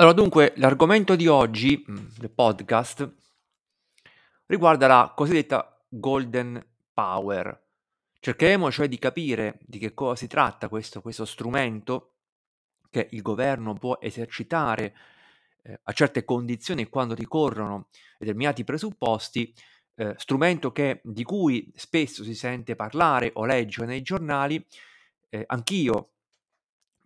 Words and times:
Allora 0.00 0.14
dunque, 0.14 0.54
l'argomento 0.56 1.14
di 1.14 1.26
oggi, 1.26 1.84
mhmm, 1.86 2.14
del 2.16 2.30
podcast 2.30 3.06
riguarda 4.46 4.86
la 4.86 5.12
cosiddetta 5.14 5.78
golden 5.90 6.66
power. 6.94 7.66
Cercheremo 8.18 8.70
cioè 8.70 8.88
di 8.88 8.98
capire 8.98 9.58
di 9.60 9.78
che 9.78 9.92
cosa 9.92 10.16
si 10.16 10.26
tratta 10.26 10.70
questo 10.70 11.02
questo 11.02 11.26
strumento 11.26 12.14
che 12.88 13.08
il 13.10 13.20
governo 13.20 13.74
può 13.74 13.98
esercitare, 14.00 14.96
ehm, 15.64 15.80
a 15.82 15.92
certe 15.92 16.24
condizioni 16.24 16.80
e 16.80 16.88
quando 16.88 17.12
ricorrono 17.12 17.88
determinati 18.16 18.64
presupposti, 18.64 19.52
ehm, 19.96 20.14
strumento 20.16 20.72
che 20.72 21.02
di 21.04 21.24
cui 21.24 21.70
spesso 21.76 22.24
si 22.24 22.34
sente 22.34 22.74
parlare 22.74 23.32
o 23.34 23.44
legge 23.44 23.84
nei 23.84 24.00
giornali. 24.00 24.64
Ehm, 25.28 25.42
anch'io 25.48 26.12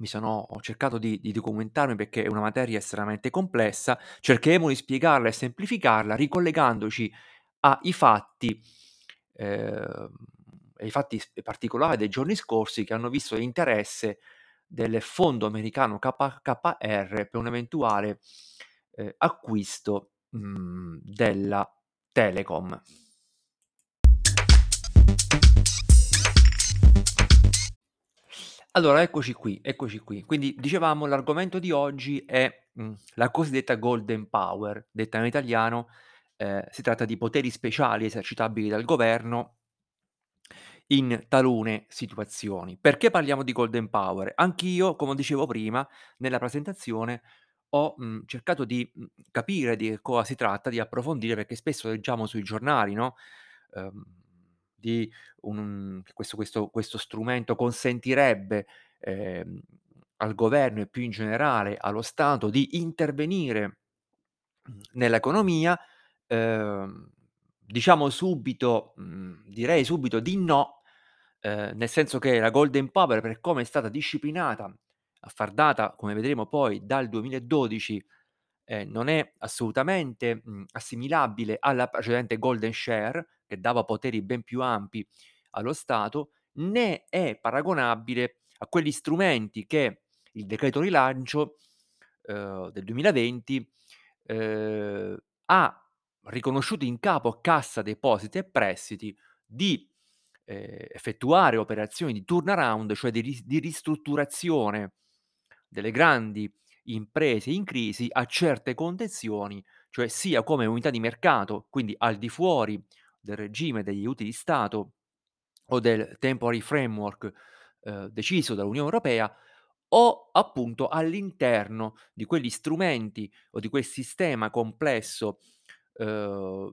mi 0.05 0.11
sono 0.11 0.47
ho 0.51 0.61
cercato 0.61 0.99
di 0.99 1.19
di 1.21 1.33
documentarmi 1.33 1.97
perché 1.97 2.25
è 2.25 2.29
una 2.29 2.41
materia 2.41 2.79
estremamente 2.79 3.31
complessa, 3.31 3.99
cercheremo 4.21 4.69
di 4.69 4.75
spiegarla 4.75 5.29
e 5.29 5.33
semplificarla 5.33 6.15
ricollegandoci 6.15 7.11
ai 7.61 7.93
fatti 7.93 8.61
ehm, 9.35 10.11
ai 10.79 10.91
fatti 10.91 11.23
particolari 11.43 11.97
dei 11.97 12.09
giorni 12.09 12.35
scorsi 12.35 12.85
che 12.85 12.93
hanno 12.95 13.09
visto 13.09 13.37
l'interesse 13.37 14.19
del 14.67 15.01
fondo 15.01 15.47
americano 15.47 15.99
KKR 15.99 17.29
per 17.31 17.37
un 17.41 17.47
eventuale, 17.47 18.19
ehm, 18.97 19.15
acquisto, 19.19 20.11
mhmm, 20.31 20.99
della 21.03 21.67
Telecom. 22.13 22.81
Allora 28.77 29.03
eccoci 29.03 29.33
qui, 29.33 29.61
eccoci 29.63 29.99
qui. 30.01 30.23
Quindi 30.25 30.57
dicevamo 30.59 31.07
l'argomento 31.07 31.61
di 31.61 31.71
oggi 31.71 32.25
è, 32.27 32.53
mhmm, 32.73 32.95
la 33.15 33.31
cosiddetta 33.31 33.77
golden 33.77 34.29
power. 34.29 34.89
Detta 34.91 35.19
in 35.19 35.27
italiano, 35.27 35.89
ehm, 36.37 36.65
si 36.71 36.83
tratta 36.83 37.05
di 37.05 37.17
poteri 37.17 37.51
speciali 37.51 38.05
esercitabili 38.07 38.69
dal 38.69 38.85
governo 38.85 39.59
in 40.89 41.25
talune 41.29 41.87
situazioni. 41.89 42.77
Perché 42.81 43.11
parliamo 43.11 43.43
di 43.43 43.53
golden 43.53 43.89
power? 43.89 44.33
Anch'io, 44.37 44.97
come 44.97 45.15
dicevo 45.15 45.47
prima 45.47 45.87
nella 46.19 46.39
presentazione, 46.39 47.23
ho, 47.71 47.95
mhmm, 47.97 48.23
cercato 48.27 48.65
di, 48.65 48.91
capire 49.31 49.77
di 49.77 49.89
che 49.91 50.01
cosa 50.01 50.25
si 50.25 50.35
tratta, 50.35 50.71
di 50.71 50.79
approfondire 50.81 51.35
perché 51.37 51.57
spesso 51.57 51.89
leggiamo 51.89 52.27
sui 52.27 52.43
giornali, 52.43 52.93
no, 52.95 53.15
ehm, 53.75 54.05
di 54.85 55.11
un 55.43 56.03
questo 56.13 56.37
questo 56.37 56.69
questo 56.69 56.99
strumento 56.99 57.57
consentirebbe, 57.57 58.67
ehm, 59.01 59.61
al 60.19 60.35
governo 60.35 60.83
e 60.83 60.87
più 60.87 61.03
in 61.03 61.11
generale 61.11 61.77
allo 61.79 62.03
Stato 62.03 62.51
di 62.51 62.77
intervenire 62.79 63.79
nell'economia. 64.93 65.79
Ehm, 66.27 67.11
diciamo 67.67 68.11
subito 68.11 68.93
mhmm, 68.97 69.45
direi 69.49 69.85
subito 69.85 70.21
di 70.21 70.37
no, 70.37 70.83
ehm, 71.41 71.77
nel 71.77 71.89
senso 71.89 72.19
che 72.19 72.39
la 72.41 72.51
golden 72.51 72.91
power 72.91 73.21
per 73.21 73.41
come 73.41 73.63
è 73.63 73.65
stata 73.65 73.89
disciplinata 73.89 74.65
a 75.27 75.29
far 75.35 75.53
data, 75.53 75.95
come 75.97 76.15
vedremo 76.15 76.47
poi, 76.47 76.85
dal 76.85 77.09
2012, 77.09 78.05
ehm, 78.65 78.91
non 78.91 79.09
è 79.09 79.33
assolutamente, 79.39 80.41
mhmm, 80.45 80.65
assimilabile 80.73 81.57
alla 81.61 81.89
precedente 81.89 82.39
golden 82.39 82.73
share 82.73 83.27
che 83.47 83.61
dava 83.61 83.85
poteri 83.85 84.23
ben 84.23 84.43
più 84.43 84.63
ampi 84.63 85.07
allo 85.51 85.73
Stato, 85.73 86.31
né 86.55 87.05
è 87.09 87.37
paragonabile 87.41 88.39
a 88.59 88.67
quegli 88.67 88.93
strumenti 88.93 89.67
che 89.67 90.03
il 90.33 90.47
decreto 90.47 90.81
rilancio, 90.81 91.57
uhm, 92.25 92.71
del 92.71 92.85
2020, 92.85 93.69
ehm, 94.25 95.17
ha 95.47 95.89
riconosciuto 96.27 96.85
in 96.85 96.99
capo 97.01 97.29
a 97.29 97.41
Cassa 97.41 97.83
Depositi 97.83 98.39
e 98.39 98.45
Prestiti 98.45 99.17
di, 99.45 99.89
ehm, 100.45 100.87
effettuare 100.91 101.57
operazioni 101.57 102.13
di 102.13 102.25
turnaround, 102.25 102.95
cioè 102.95 103.11
di 103.11 103.43
di 103.45 103.59
ristrutturazione 103.59 104.95
delle 105.69 105.91
grandi 105.91 106.53
imprese 106.85 107.51
in 107.51 107.65
crisi 107.65 108.09
a 108.11 108.25
certe 108.27 108.75
condizioni, 108.75 109.65
cioè 109.91 110.09
sia 110.09 110.43
come 110.43 110.67
unità 110.67 110.91
di 110.91 111.01
mercato, 111.01 111.67
quindi 111.71 111.95
al 111.99 112.17
di 112.19 112.29
fuori 112.29 112.83
del 113.25 113.37
regime 113.37 113.83
degli 113.83 113.99
aiuti 114.01 114.25
di 114.25 114.33
Stato 114.33 114.93
o 115.67 115.81
del 115.81 116.17
temporary 116.19 116.61
framework, 116.61 117.33
ehm, 117.83 118.07
deciso 118.09 118.55
dall'Unione 118.55 118.87
Europea, 118.87 119.35
o 119.89 120.31
appunto 120.33 120.89
all'interno 120.89 121.95
di 122.13 122.25
quegli 122.25 122.51
strumenti 122.51 123.33
o 123.53 123.61
di 123.61 123.69
quel 123.69 123.85
sistema 123.85 124.51
complesso, 124.51 125.39
uhm, 125.95 126.73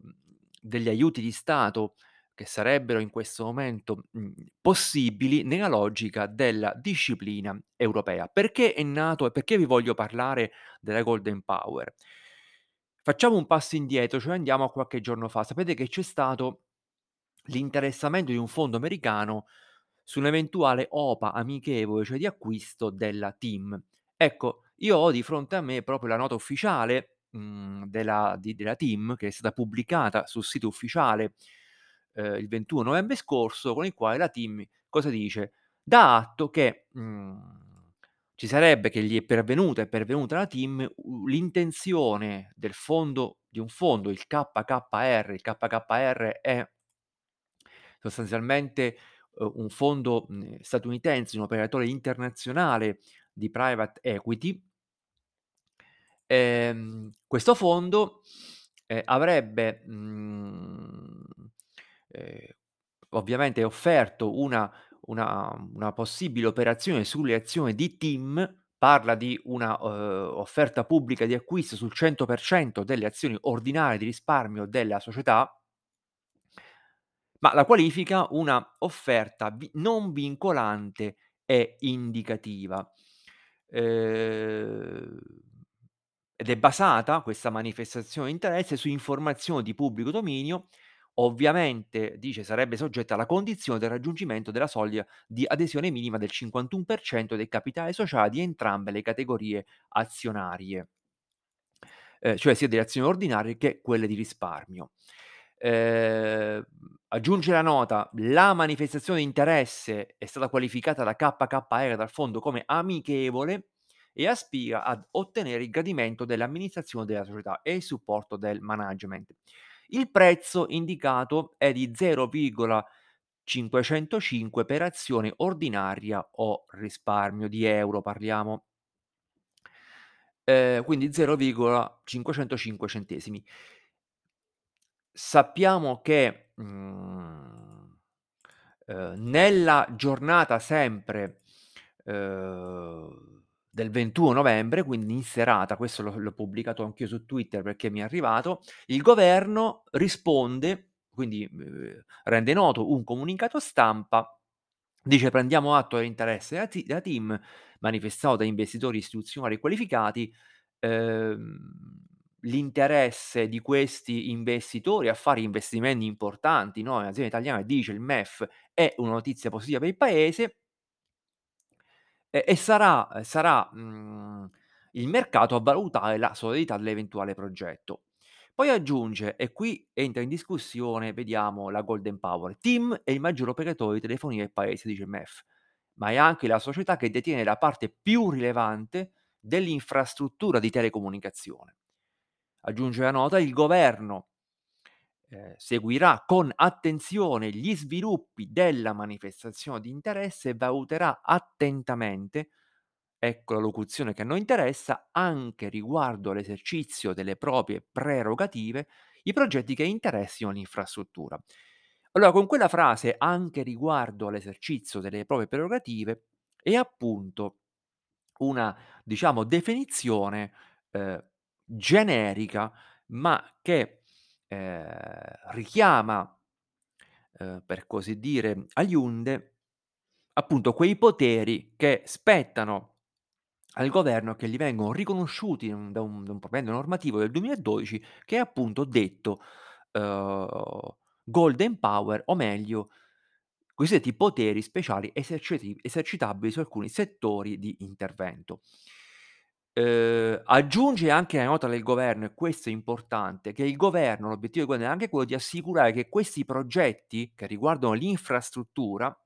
degli 0.62 0.90
aiuti 0.90 1.22
di 1.22 1.32
Stato 1.32 1.96
che 2.34 2.46
sarebbero 2.46 3.00
in 3.00 3.10
questo 3.10 3.44
momento, 3.46 4.04
mhmm, 4.12 4.34
possibili 4.62 5.44
nella 5.44 5.68
logica 5.68 6.26
della 6.26 6.74
disciplina 6.76 7.58
europea. 7.76 8.28
Perché 8.28 8.74
è 8.74 8.84
nato 8.84 9.26
e 9.26 9.32
perché 9.32 9.58
vi 9.58 9.66
voglio 9.66 9.94
parlare 9.94 10.52
della 10.80 11.04
golden 11.04 11.42
power? 11.44 11.94
Facciamo 13.06 13.36
un 13.36 13.48
passo 13.48 13.76
indietro, 13.76 14.20
cioè 14.20 14.36
andiamo 14.36 14.64
a 14.64 14.72
qualche 14.72 15.02
giorno 15.02 15.28
fa. 15.28 15.44
Sapete 15.44 15.74
che 15.74 15.88
c'è 15.88 16.04
stato 16.04 16.62
l'interessamento 17.46 18.32
di 18.32 18.38
un 18.38 18.48
fondo 18.48 18.78
americano 18.78 19.46
su 20.04 20.20
un'eventuale 20.20 20.88
OPA 20.92 21.34
amichevole, 21.34 22.06
cioè 22.06 22.18
di 22.20 22.28
acquisto 22.28 22.92
della 22.92 23.32
TIM. 23.32 23.82
Ecco, 24.16 24.64
io 24.78 24.98
ho 24.98 25.12
di 25.12 25.24
fronte 25.24 25.56
a 25.56 25.62
me 25.62 25.82
proprio 25.82 26.10
la 26.10 26.18
nota 26.18 26.36
ufficiale, 26.36 27.18
mhmm, 27.32 27.86
della 27.88 28.36
di 28.40 28.54
della 28.56 28.76
TIM 28.76 29.16
che 29.16 29.28
è 29.28 29.32
stata 29.32 29.52
pubblicata 29.54 30.28
sul 30.28 30.44
sito 30.44 30.68
ufficiale, 30.68 31.34
ehm, 32.14 32.36
il 32.36 32.48
21 32.48 32.90
novembre 32.90 33.16
scorso, 33.16 33.74
con 33.74 33.86
il 33.86 33.94
quale 33.96 34.18
la 34.18 34.30
TIM 34.30 34.64
cosa 34.90 35.10
dice? 35.10 35.54
Dà 35.84 36.18
atto 36.18 36.50
che, 36.52 36.86
mhmm, 36.94 37.71
ci 38.42 38.48
sarebbe 38.48 38.90
che 38.90 39.04
gli 39.04 39.16
è 39.16 39.22
pervenuta 39.22 39.84
è 39.84 39.88
pervenuta 39.88 40.36
alla 40.36 40.48
u 40.96 41.28
l'intenzione 41.28 42.52
del 42.56 42.74
fondo 42.74 43.38
di 43.48 43.60
un 43.60 43.68
fondo, 43.68 44.10
il 44.10 44.26
KKR. 44.26 45.30
Il 45.36 45.42
KKR 45.42 46.40
è 46.42 46.68
sostanzialmente, 48.00 48.98
uhm, 49.36 49.52
un 49.56 49.70
fondo, 49.70 50.26
mhmm, 50.28 50.58
statunitense, 50.62 51.38
un 51.38 51.44
operatore 51.44 51.88
internazionale 51.88 53.00
di 53.32 53.50
private 53.52 54.00
equity 54.02 54.62
ehm, 56.30 57.10
questo 57.28 57.56
fondo, 57.56 58.22
ehm, 58.88 59.02
avrebbe, 59.06 59.82
mhmm, 59.86 61.24
ehm, 62.10 62.46
ovviamente 63.10 63.64
offerto 63.64 64.40
una 64.40 64.72
una 65.08 65.52
una 65.74 65.92
possibile 65.94 66.48
operazione 66.48 67.04
sulle 67.04 67.34
azioni 67.36 67.74
di 67.76 67.98
TIM, 67.98 68.58
parla 68.78 69.16
di 69.16 69.40
una, 69.46 69.78
uhm, 69.82 70.38
offerta 70.38 70.86
pubblica 70.86 71.26
di 71.26 71.34
acquisto 71.34 71.76
sul 71.76 71.92
100% 71.94 72.84
delle 72.84 73.06
azioni 73.06 73.38
ordinarie 73.42 73.98
di 73.98 74.06
risparmio 74.06 74.66
della 74.66 75.00
società 75.00 75.52
ma 77.40 77.54
la 77.54 77.66
qualifica 77.66 78.28
una 78.32 78.64
offerta 78.80 79.50
vi 79.50 79.70
non 79.74 80.14
vincolante 80.14 81.16
e 81.46 81.76
indicativa. 81.80 82.88
Ehm, 83.70 85.20
ed 86.36 86.50
è 86.50 86.58
basata 86.58 87.22
questa 87.22 87.50
manifestazione 87.52 88.28
di 88.28 88.34
interesse 88.34 88.76
su 88.76 88.90
informazioni 88.90 89.62
di 89.64 89.76
pubblico 89.76 90.10
dominio, 90.12 90.70
ovviamente 91.16 92.18
dice 92.18 92.44
sarebbe 92.44 92.78
soggetta 92.78 93.14
alla 93.16 93.26
condizione 93.26 93.80
del 93.80 93.90
raggiungimento 93.90 94.52
della 94.52 94.68
soglia 94.68 95.06
di 95.28 95.46
adesione 95.48 95.92
minima 95.92 96.18
del 96.18 96.30
51% 96.32 97.36
del 97.36 97.50
capitale 97.50 97.94
sociale 97.94 98.30
di 98.30 98.42
entrambe 98.42 98.92
le 98.92 99.02
categorie 99.02 99.66
azionarie. 99.90 100.88
Ehm, 102.20 102.36
cioè 102.38 102.54
sia 102.54 102.68
delle 102.68 102.82
azioni 102.84 103.08
ordinarie 103.08 103.58
che 103.58 103.82
quelle 103.82 104.08
di 104.08 104.16
risparmio. 104.16 104.92
Ehm, 105.58 106.64
aggiunge 107.10 107.52
la 107.52 107.62
nota: 107.62 108.10
la 108.16 108.54
manifestazione 108.54 109.20
di 109.20 109.26
interesse 109.26 110.16
è 110.18 110.26
stata 110.26 110.50
qualificata 110.50 111.04
da 111.04 111.16
KKR 111.16 111.96
dal 111.96 112.10
fondo 112.10 112.40
come 112.40 112.64
amichevole 112.66 113.70
e 114.14 114.28
aspira 114.28 114.84
ad 114.84 115.06
ottenere 115.12 115.64
il 115.64 115.70
gradimento 115.70 116.26
dell'amministrazione 116.26 117.06
della 117.06 117.24
società 117.24 117.62
e 117.62 117.76
il 117.76 117.82
supporto 117.84 118.36
del 118.38 118.60
management. 118.62 119.30
Il 119.94 120.10
prezzo 120.10 120.68
indicato 120.70 121.56
è 121.58 121.74
di 121.74 121.92
0,505 121.94 124.64
per 124.66 124.82
azione 124.84 125.34
ordinaria 125.38 126.26
o 126.36 126.64
risparmio, 126.70 127.50
di 127.50 127.66
euro 127.66 128.02
parliamo. 128.02 128.64
Ehm, 130.48 130.84
quindi 130.84 131.12
0,505 131.14 132.88
centesimi. 132.88 133.44
Sappiamo 135.14 136.02
che, 136.02 136.52
mhmm, 136.56 137.98
ehm, 138.88 139.16
nella 139.30 139.88
giornata 139.96 140.60
sempre, 140.60 141.42
ehm, 142.06 143.41
del 143.72 143.90
21 143.90 144.34
novembre, 144.34 144.84
quindi 144.84 145.14
in 145.14 145.24
serata, 145.24 145.78
questo 145.78 146.04
l'ho 146.04 146.18
l'ho 146.18 146.34
pubblicato 146.34 146.84
anch'io 146.84 147.08
su 147.08 147.26
Twitter 147.26 147.62
perché 147.64 147.90
mi 147.90 148.00
è 148.02 148.04
arrivato, 148.04 148.62
il 148.88 149.02
governo 149.02 149.84
risponde, 149.92 150.92
quindi, 151.14 151.50
uhm, 151.52 152.04
rende 152.26 152.54
noto 152.54 152.92
un 152.92 153.04
comunicato 153.04 153.60
stampa, 153.60 154.38
dice: 155.04 155.30
"Prendiamo 155.32 155.76
atto 155.76 155.98
dell'interesse 155.98 156.56
della 156.56 156.68
ti 156.68 156.84
della 156.84 157.02
TIM, 157.02 157.40
manifestato 157.82 158.38
da 158.38 158.46
investitori 158.46 158.98
istituzionali 159.00 159.60
qualificati. 159.60 160.34
Ehm, 160.80 162.06
l'interesse 162.46 163.48
di 163.50 163.60
questi 163.60 164.32
investitori 164.32 165.10
a 165.10 165.14
fare 165.16 165.42
investimenti 165.42 166.06
importanti, 166.06 166.82
no, 166.84 167.00
in 167.02 167.08
aziende 167.08 167.28
italiane", 167.30 167.66
dice 167.66 167.92
il 167.94 168.00
MEF, 168.02 168.48
"è 168.74 168.94
una 168.98 169.12
notizia 169.12 169.50
positiva 169.52 169.80
per 169.80 169.90
il 169.90 169.98
paese" 169.98 170.56
e 172.34 172.44
e 172.48 172.56
sarà 172.56 173.08
sarà, 173.24 173.70
mhmm, 173.74 174.50
il 174.94 175.08
mercato 175.10 175.56
a 175.56 175.60
valutare 175.62 176.18
la 176.18 176.34
solidità 176.34 176.78
dell'eventuale 176.78 177.34
progetto. 177.36 178.04
Poi 178.56 178.70
aggiunge, 178.70 179.36
e 179.36 179.52
qui 179.52 179.86
entra 179.94 180.22
in 180.22 180.30
discussione, 180.30 181.14
vediamo 181.14 181.70
la 181.70 181.82
Golden 181.82 182.20
Power: 182.20 182.58
"TIM 182.58 183.02
è 183.04 183.12
il 183.12 183.20
maggior 183.20 183.50
operatore 183.50 183.96
di 183.96 184.02
telefonia 184.02 184.40
del 184.44 184.52
paese", 184.54 184.88
dice 184.88 185.06
MEF, 185.06 185.44
"ma 185.96 186.12
è 186.12 186.16
anche 186.18 186.48
la 186.48 186.60
società 186.60 186.96
che 186.98 187.10
detiene 187.10 187.44
la 187.44 187.58
parte 187.58 187.90
più 187.90 188.30
rilevante 188.32 189.12
dell'infrastruttura 189.40 190.60
di 190.60 190.70
telecomunicazione". 190.70 191.76
Aggiunge 192.62 193.04
la 193.04 193.12
nota: 193.12 193.40
"Il 193.40 193.54
governo, 193.54 194.31
ehm, 195.32 195.56
seguirà 195.58 196.24
con 196.28 196.52
attenzione 196.56 197.52
gli 197.52 197.76
sviluppi 197.76 198.50
della 198.52 198.94
manifestazione 198.94 199.82
di 199.82 199.90
interesse 199.92 200.52
e 200.52 200.56
valuterà 200.56 201.22
attentamente" 201.24 202.50
ecco 203.20 203.54
la 203.56 203.62
locuzione 203.62 204.14
che 204.14 204.24
a 204.24 204.26
noi 204.26 204.40
interessa, 204.40 205.10
"anche 205.12 205.70
riguardo 205.70 206.32
all'esercizio 206.32 207.14
delle 207.14 207.38
proprie 207.38 207.86
prerogative, 207.92 208.88
i 209.24 209.34
progetti 209.34 209.76
che 209.76 209.84
interessino 209.86 210.52
l'infrastruttura". 210.52 211.40
Allora 212.14 212.32
con 212.34 212.48
quella 212.48 212.68
frase, 212.70 213.16
"anche 213.18 213.64
riguardo 213.64 214.28
all'esercizio 214.28 215.02
delle 215.02 215.26
proprie 215.26 215.48
prerogative", 215.48 216.26
è 216.64 216.76
appunto 216.76 217.60
una, 218.40 218.78
diciamo, 219.06 219.44
definizione, 219.46 220.54
ehm, 220.92 221.24
generica, 221.66 222.72
ma 223.08 223.44
che, 223.62 224.01
ehm, 224.52 225.52
richiama, 225.52 226.38
ehm, 227.40 227.64
per 227.66 227.88
così 227.88 228.20
dire, 228.20 228.66
aiunde, 228.74 229.56
appunto 230.34 230.74
quei 230.74 230.98
poteri 230.98 231.74
che 231.76 232.04
spettano 232.06 232.90
al 233.76 233.90
governo, 233.90 234.36
che 234.36 234.50
gli 234.50 234.58
vengono 234.58 234.92
riconosciuti 234.94 235.70
da 235.70 236.02
un 236.02 236.24
da 236.26 236.32
un 236.34 236.40
provvedimento 236.40 236.72
normativo 236.74 237.20
del 237.20 237.32
2012 237.32 238.04
che 238.26 238.36
è 238.38 238.40
appunto 238.40 238.84
detto, 238.86 239.42
uhm, 239.94 240.48
Golden 241.24 241.80
Power 241.80 242.24
o 242.26 242.36
meglio, 242.36 242.90
cosiddetti 243.76 244.14
poteri 244.14 244.62
speciali 244.62 245.12
esercitabili 245.14 246.52
su 246.52 246.60
alcuni 246.60 246.90
settori 246.90 247.60
di 247.60 247.78
intervento. 247.80 248.62
Uhm, 249.74 250.42
aggiunge 250.44 251.10
anche 251.10 251.38
la 251.38 251.46
nota 251.46 251.68
del 251.68 251.82
governo, 251.82 252.26
e 252.26 252.34
questo 252.34 252.68
è 252.70 252.72
importante, 252.74 253.54
che 253.54 253.64
il 253.64 253.78
governo 253.78 254.28
l'obiettivo 254.28 254.66
del 254.66 254.76
governo 254.76 254.86
è 254.86 254.94
anche 254.94 255.10
quello 255.10 255.26
di 255.26 255.34
assicurare 255.34 255.94
che 255.94 256.10
questi 256.10 256.44
progetti, 256.44 257.32
che 257.36 257.48
riguardano 257.48 257.94
l'infrastruttura 257.94 259.18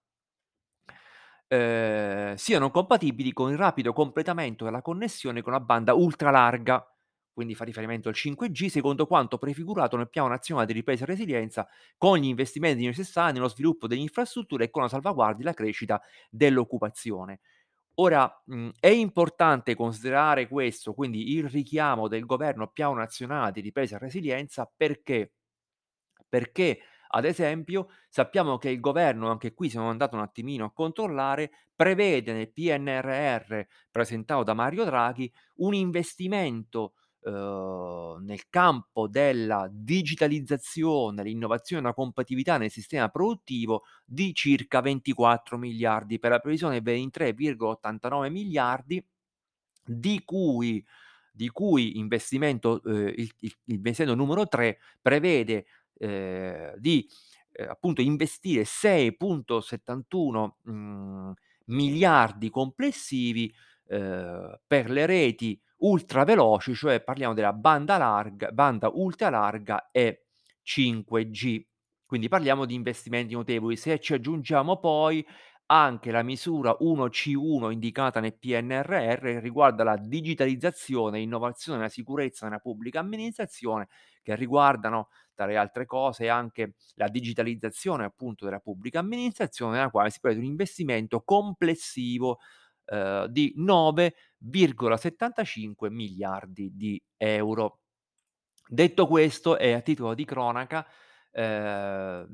ehm, 1.47 2.35
siano 2.35 2.71
compatibili 2.71 3.31
con 3.33 3.51
il 3.51 3.57
rapido 3.57 3.93
completamento 3.93 4.63
della 4.65 4.81
connessione 4.81 5.41
con 5.41 5.51
la 5.53 5.59
banda 5.59 5.93
ultralarga, 5.93 6.85
quindi 7.33 7.53
fa 7.55 7.65
riferimento 7.65 8.07
al 8.09 8.15
5G, 8.15 8.67
secondo 8.67 9.05
quanto 9.07 9.37
prefigurato 9.37 9.97
nel 9.97 10.09
Piano 10.09 10.29
Nazionale 10.29 10.67
di 10.67 10.73
Ripresa 10.73 11.03
e 11.03 11.07
Resilienza, 11.07 11.67
con 11.97 12.17
gli 12.17 12.25
investimenti 12.27 12.85
necessari 12.85 13.33
nello 13.33 13.49
sviluppo 13.49 13.87
delle 13.87 14.01
infrastrutture 14.01 14.65
e 14.65 14.69
con 14.69 14.83
la 14.83 14.87
salvaguardia 14.89 15.43
e 15.43 15.45
la 15.47 15.53
crescita 15.53 16.01
dell'occupazione. 16.29 17.39
Ora, 17.97 18.29
mhmm, 18.47 18.71
è 18.79 18.87
importante 18.87 19.75
considerare 19.75 20.47
questo, 20.47 20.93
quindi 20.93 21.33
il 21.35 21.47
richiamo 21.47 22.07
del 22.07 22.25
governo 22.25 22.67
Piano 22.69 22.95
Nazionale 22.95 23.51
di 23.53 23.61
Ripresa 23.61 23.95
e 23.95 23.99
Resilienza 23.99 24.69
perché? 24.75 25.33
Perché, 26.27 26.79
ad 27.09 27.25
esempio, 27.25 27.87
sappiamo 28.09 28.57
che 28.57 28.69
il 28.69 28.79
governo, 28.79 29.29
anche 29.29 29.53
qui 29.53 29.69
sono 29.69 29.89
andato 29.89 30.15
un 30.15 30.21
attimino 30.21 30.65
a 30.65 30.73
controllare, 30.73 31.51
prevede 31.75 32.33
nel 32.33 32.51
PNRR 32.51 33.67
presentato 33.91 34.43
da 34.43 34.53
Mario 34.53 34.83
Draghi 34.85 35.31
un 35.57 35.73
investimento, 35.73 36.93
uhm, 37.25 38.23
nel 38.25 38.49
campo 38.49 39.07
della 39.07 39.69
digitalizzazione, 39.71 41.23
l'innovazione 41.23 41.83
e 41.83 41.85
la 41.87 41.93
competitività 41.93 42.57
nel 42.57 42.71
sistema 42.71 43.09
produttivo 43.09 43.83
di 44.05 44.33
circa 44.33 44.81
24 44.81 45.57
miliardi 45.57 46.19
per 46.19 46.31
la 46.31 46.39
previsione 46.39 46.81
23,89 46.81 48.31
miliardi, 48.31 49.03
di 49.83 50.21
cui 50.25 50.83
di 51.31 51.49
cui 51.49 51.97
investimento 51.99 52.81
uhm, 52.85 53.07
il 53.15 53.31
il 53.39 53.55
investimento 53.65 54.15
numero 54.15 54.47
3 54.47 54.79
prevede, 55.01 55.65
ehm, 55.97 56.75
di, 56.77 57.07
appunto 57.67 58.01
investire 58.01 58.65
6.71, 58.65 60.57
mhmm, 60.63 61.33
miliardi 61.67 62.49
complessivi, 62.49 63.53
uhm, 63.87 64.59
per 64.67 64.89
le 64.89 65.05
reti 65.05 65.59
ultraveloci, 65.85 66.73
cioè 66.73 67.01
parliamo 67.01 67.33
della 67.33 67.53
banda 67.53 67.97
larga 67.97 68.51
banda 68.51 68.89
ultralarga 68.93 69.89
e 69.91 70.25
5G. 70.63 71.65
Quindi 72.05 72.27
parliamo 72.27 72.65
di 72.65 72.73
investimenti 72.75 73.33
notevoli. 73.33 73.75
Se 73.75 73.99
ci 73.99 74.13
aggiungiamo 74.13 74.77
poi 74.79 75.25
anche 75.67 76.11
la 76.11 76.21
misura 76.21 76.75
1C1 76.79 77.71
indicata 77.71 78.19
nel 78.19 78.37
PNRR, 78.37 79.41
riguarda 79.41 79.83
la 79.83 79.97
digitalizzazione, 79.97 81.19
innovazione 81.21 81.79
e 81.79 81.81
la 81.83 81.89
sicurezza 81.89 82.45
nella 82.45 82.59
pubblica 82.59 82.99
amministrazione, 82.99 83.87
che 84.21 84.35
riguardano, 84.35 85.09
tra 85.33 85.45
le 85.47 85.57
altre 85.57 85.85
cose, 85.85 86.29
anche 86.29 86.75
la 86.95 87.07
digitalizzazione 87.07 88.05
appunto 88.05 88.45
della 88.45 88.59
pubblica 88.59 88.99
amministrazione, 88.99 89.77
nella 89.77 89.89
quale 89.89 90.11
si 90.11 90.19
prevede 90.19 90.41
un 90.41 90.47
investimento 90.51 91.21
complessivo, 91.23 92.39
uhm, 92.87 93.25
di 93.27 93.53
9,75 93.57 95.89
miliardi 95.89 96.71
di 96.75 97.01
euro. 97.17 97.79
Detto 98.67 99.05
questo 99.07 99.57
e 99.57 99.73
a 99.73 99.81
titolo 99.81 100.13
di 100.15 100.25
cronaca, 100.25 100.85
ehm, 101.31 102.27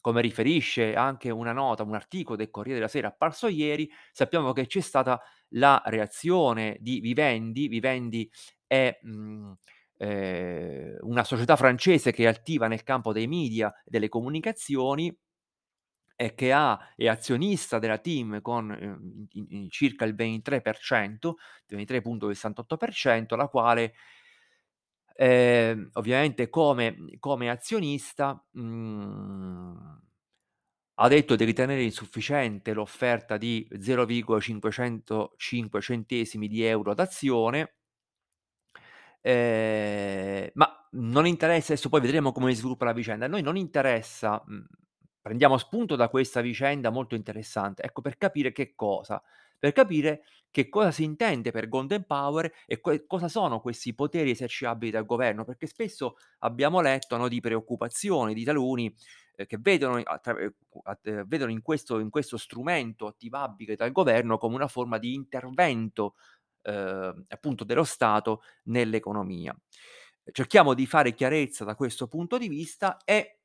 come 0.00 0.20
riferisce 0.20 0.94
anche 0.94 1.30
una 1.30 1.52
nota, 1.52 1.82
un 1.82 1.94
articolo 1.94 2.36
del 2.36 2.50
Corriere 2.50 2.78
della 2.78 2.90
Sera 2.90 3.08
apparso 3.08 3.46
ieri, 3.48 3.90
sappiamo 4.12 4.52
che 4.52 4.66
c'è 4.66 4.80
stata 4.80 5.20
la 5.50 5.82
reazione 5.86 6.76
di 6.80 7.00
Vivendi. 7.00 7.68
Vivendi 7.68 8.30
è, 8.66 8.98
mhmm, 9.02 9.54
ehm, 9.98 10.96
una 11.02 11.24
società 11.24 11.56
francese 11.56 12.12
che 12.12 12.24
è 12.24 12.26
attiva 12.26 12.66
nel 12.68 12.82
campo 12.82 13.12
dei 13.12 13.26
media 13.26 13.68
e 13.84 13.90
delle 13.90 14.08
comunicazioni 14.08 15.14
e 16.16 16.34
che 16.34 16.52
ha 16.52 16.92
è 16.96 17.06
azionista 17.08 17.78
della 17.78 17.98
TIM 17.98 18.40
con, 18.40 18.70
uhm, 18.70 19.26
in 19.32 19.46
in 19.50 19.70
circa 19.70 20.04
il 20.04 20.14
23%, 20.14 21.36
23.68%, 21.66 23.36
la 23.36 23.48
quale 23.48 23.94
ehm, 25.16 25.90
ovviamente 25.94 26.48
come 26.48 26.96
come 27.18 27.50
azionista, 27.50 28.42
mhmm, 28.52 30.02
ha 30.96 31.08
detto 31.08 31.34
di 31.36 31.44
ritenere 31.44 31.82
insufficiente 31.82 32.72
l'offerta 32.74 33.36
di 33.38 33.66
0,505 33.80 35.80
centesimi 35.80 36.46
di 36.48 36.62
euro 36.64 36.90
ad 36.92 37.00
azione 37.00 37.74
ehm, 39.22 40.50
ma 40.54 40.68
non 40.92 41.26
interessa 41.26 41.72
adesso 41.72 41.88
poi 41.88 42.00
vedremo 42.00 42.32
come 42.32 42.52
si 42.52 42.58
sviluppa 42.60 42.84
la 42.84 42.92
vicenda. 42.92 43.24
A 43.24 43.28
noi 43.28 43.42
non 43.42 43.56
interessa, 43.56 44.42
mhmm, 44.46 44.64
prendiamo 45.24 45.56
spunto 45.56 45.96
da 45.96 46.08
questa 46.10 46.42
vicenda 46.42 46.90
molto 46.90 47.14
interessante, 47.14 47.82
ecco, 47.82 48.02
per 48.02 48.18
capire 48.18 48.52
che 48.52 48.74
cosa? 48.74 49.22
Per 49.58 49.72
capire 49.72 50.24
che 50.50 50.68
cosa 50.68 50.90
si 50.90 51.04
intende 51.04 51.50
per 51.50 51.68
Golden 51.68 52.04
Power 52.04 52.52
e 52.66 52.80
que 52.80 53.06
cosa 53.06 53.28
sono 53.28 53.60
questi 53.60 53.94
poteri 53.94 54.30
esercitabili 54.30 54.90
dal 54.92 55.06
governo, 55.06 55.44
perché 55.44 55.66
spesso 55.66 56.16
abbiamo 56.40 56.80
letto, 56.82 57.16
no, 57.16 57.28
di 57.28 57.40
preoccupazioni 57.40 58.34
di 58.34 58.44
taluni, 58.44 58.94
ehm, 59.36 59.46
che 59.46 59.56
vedono 59.58 59.96
attra 60.04 60.36
ehm, 60.38 60.52
at 60.84 61.24
vedono 61.26 61.50
in 61.50 61.62
questo 61.62 61.98
in 61.98 62.10
questo 62.10 62.36
strumento 62.36 63.06
attivabile 63.06 63.76
dal 63.76 63.92
governo 63.92 64.36
come 64.38 64.54
una 64.56 64.68
forma 64.68 64.98
di 64.98 65.14
intervento, 65.14 66.14
uhm, 66.64 67.24
appunto 67.28 67.64
dello 67.64 67.84
Stato 67.84 68.42
nell'economia. 68.64 69.56
Cerchiamo 70.30 70.72
di 70.74 70.86
fare 70.86 71.14
chiarezza 71.14 71.64
da 71.64 71.74
questo 71.74 72.06
punto 72.08 72.38
di 72.38 72.48
vista 72.48 72.96
e 73.04 73.40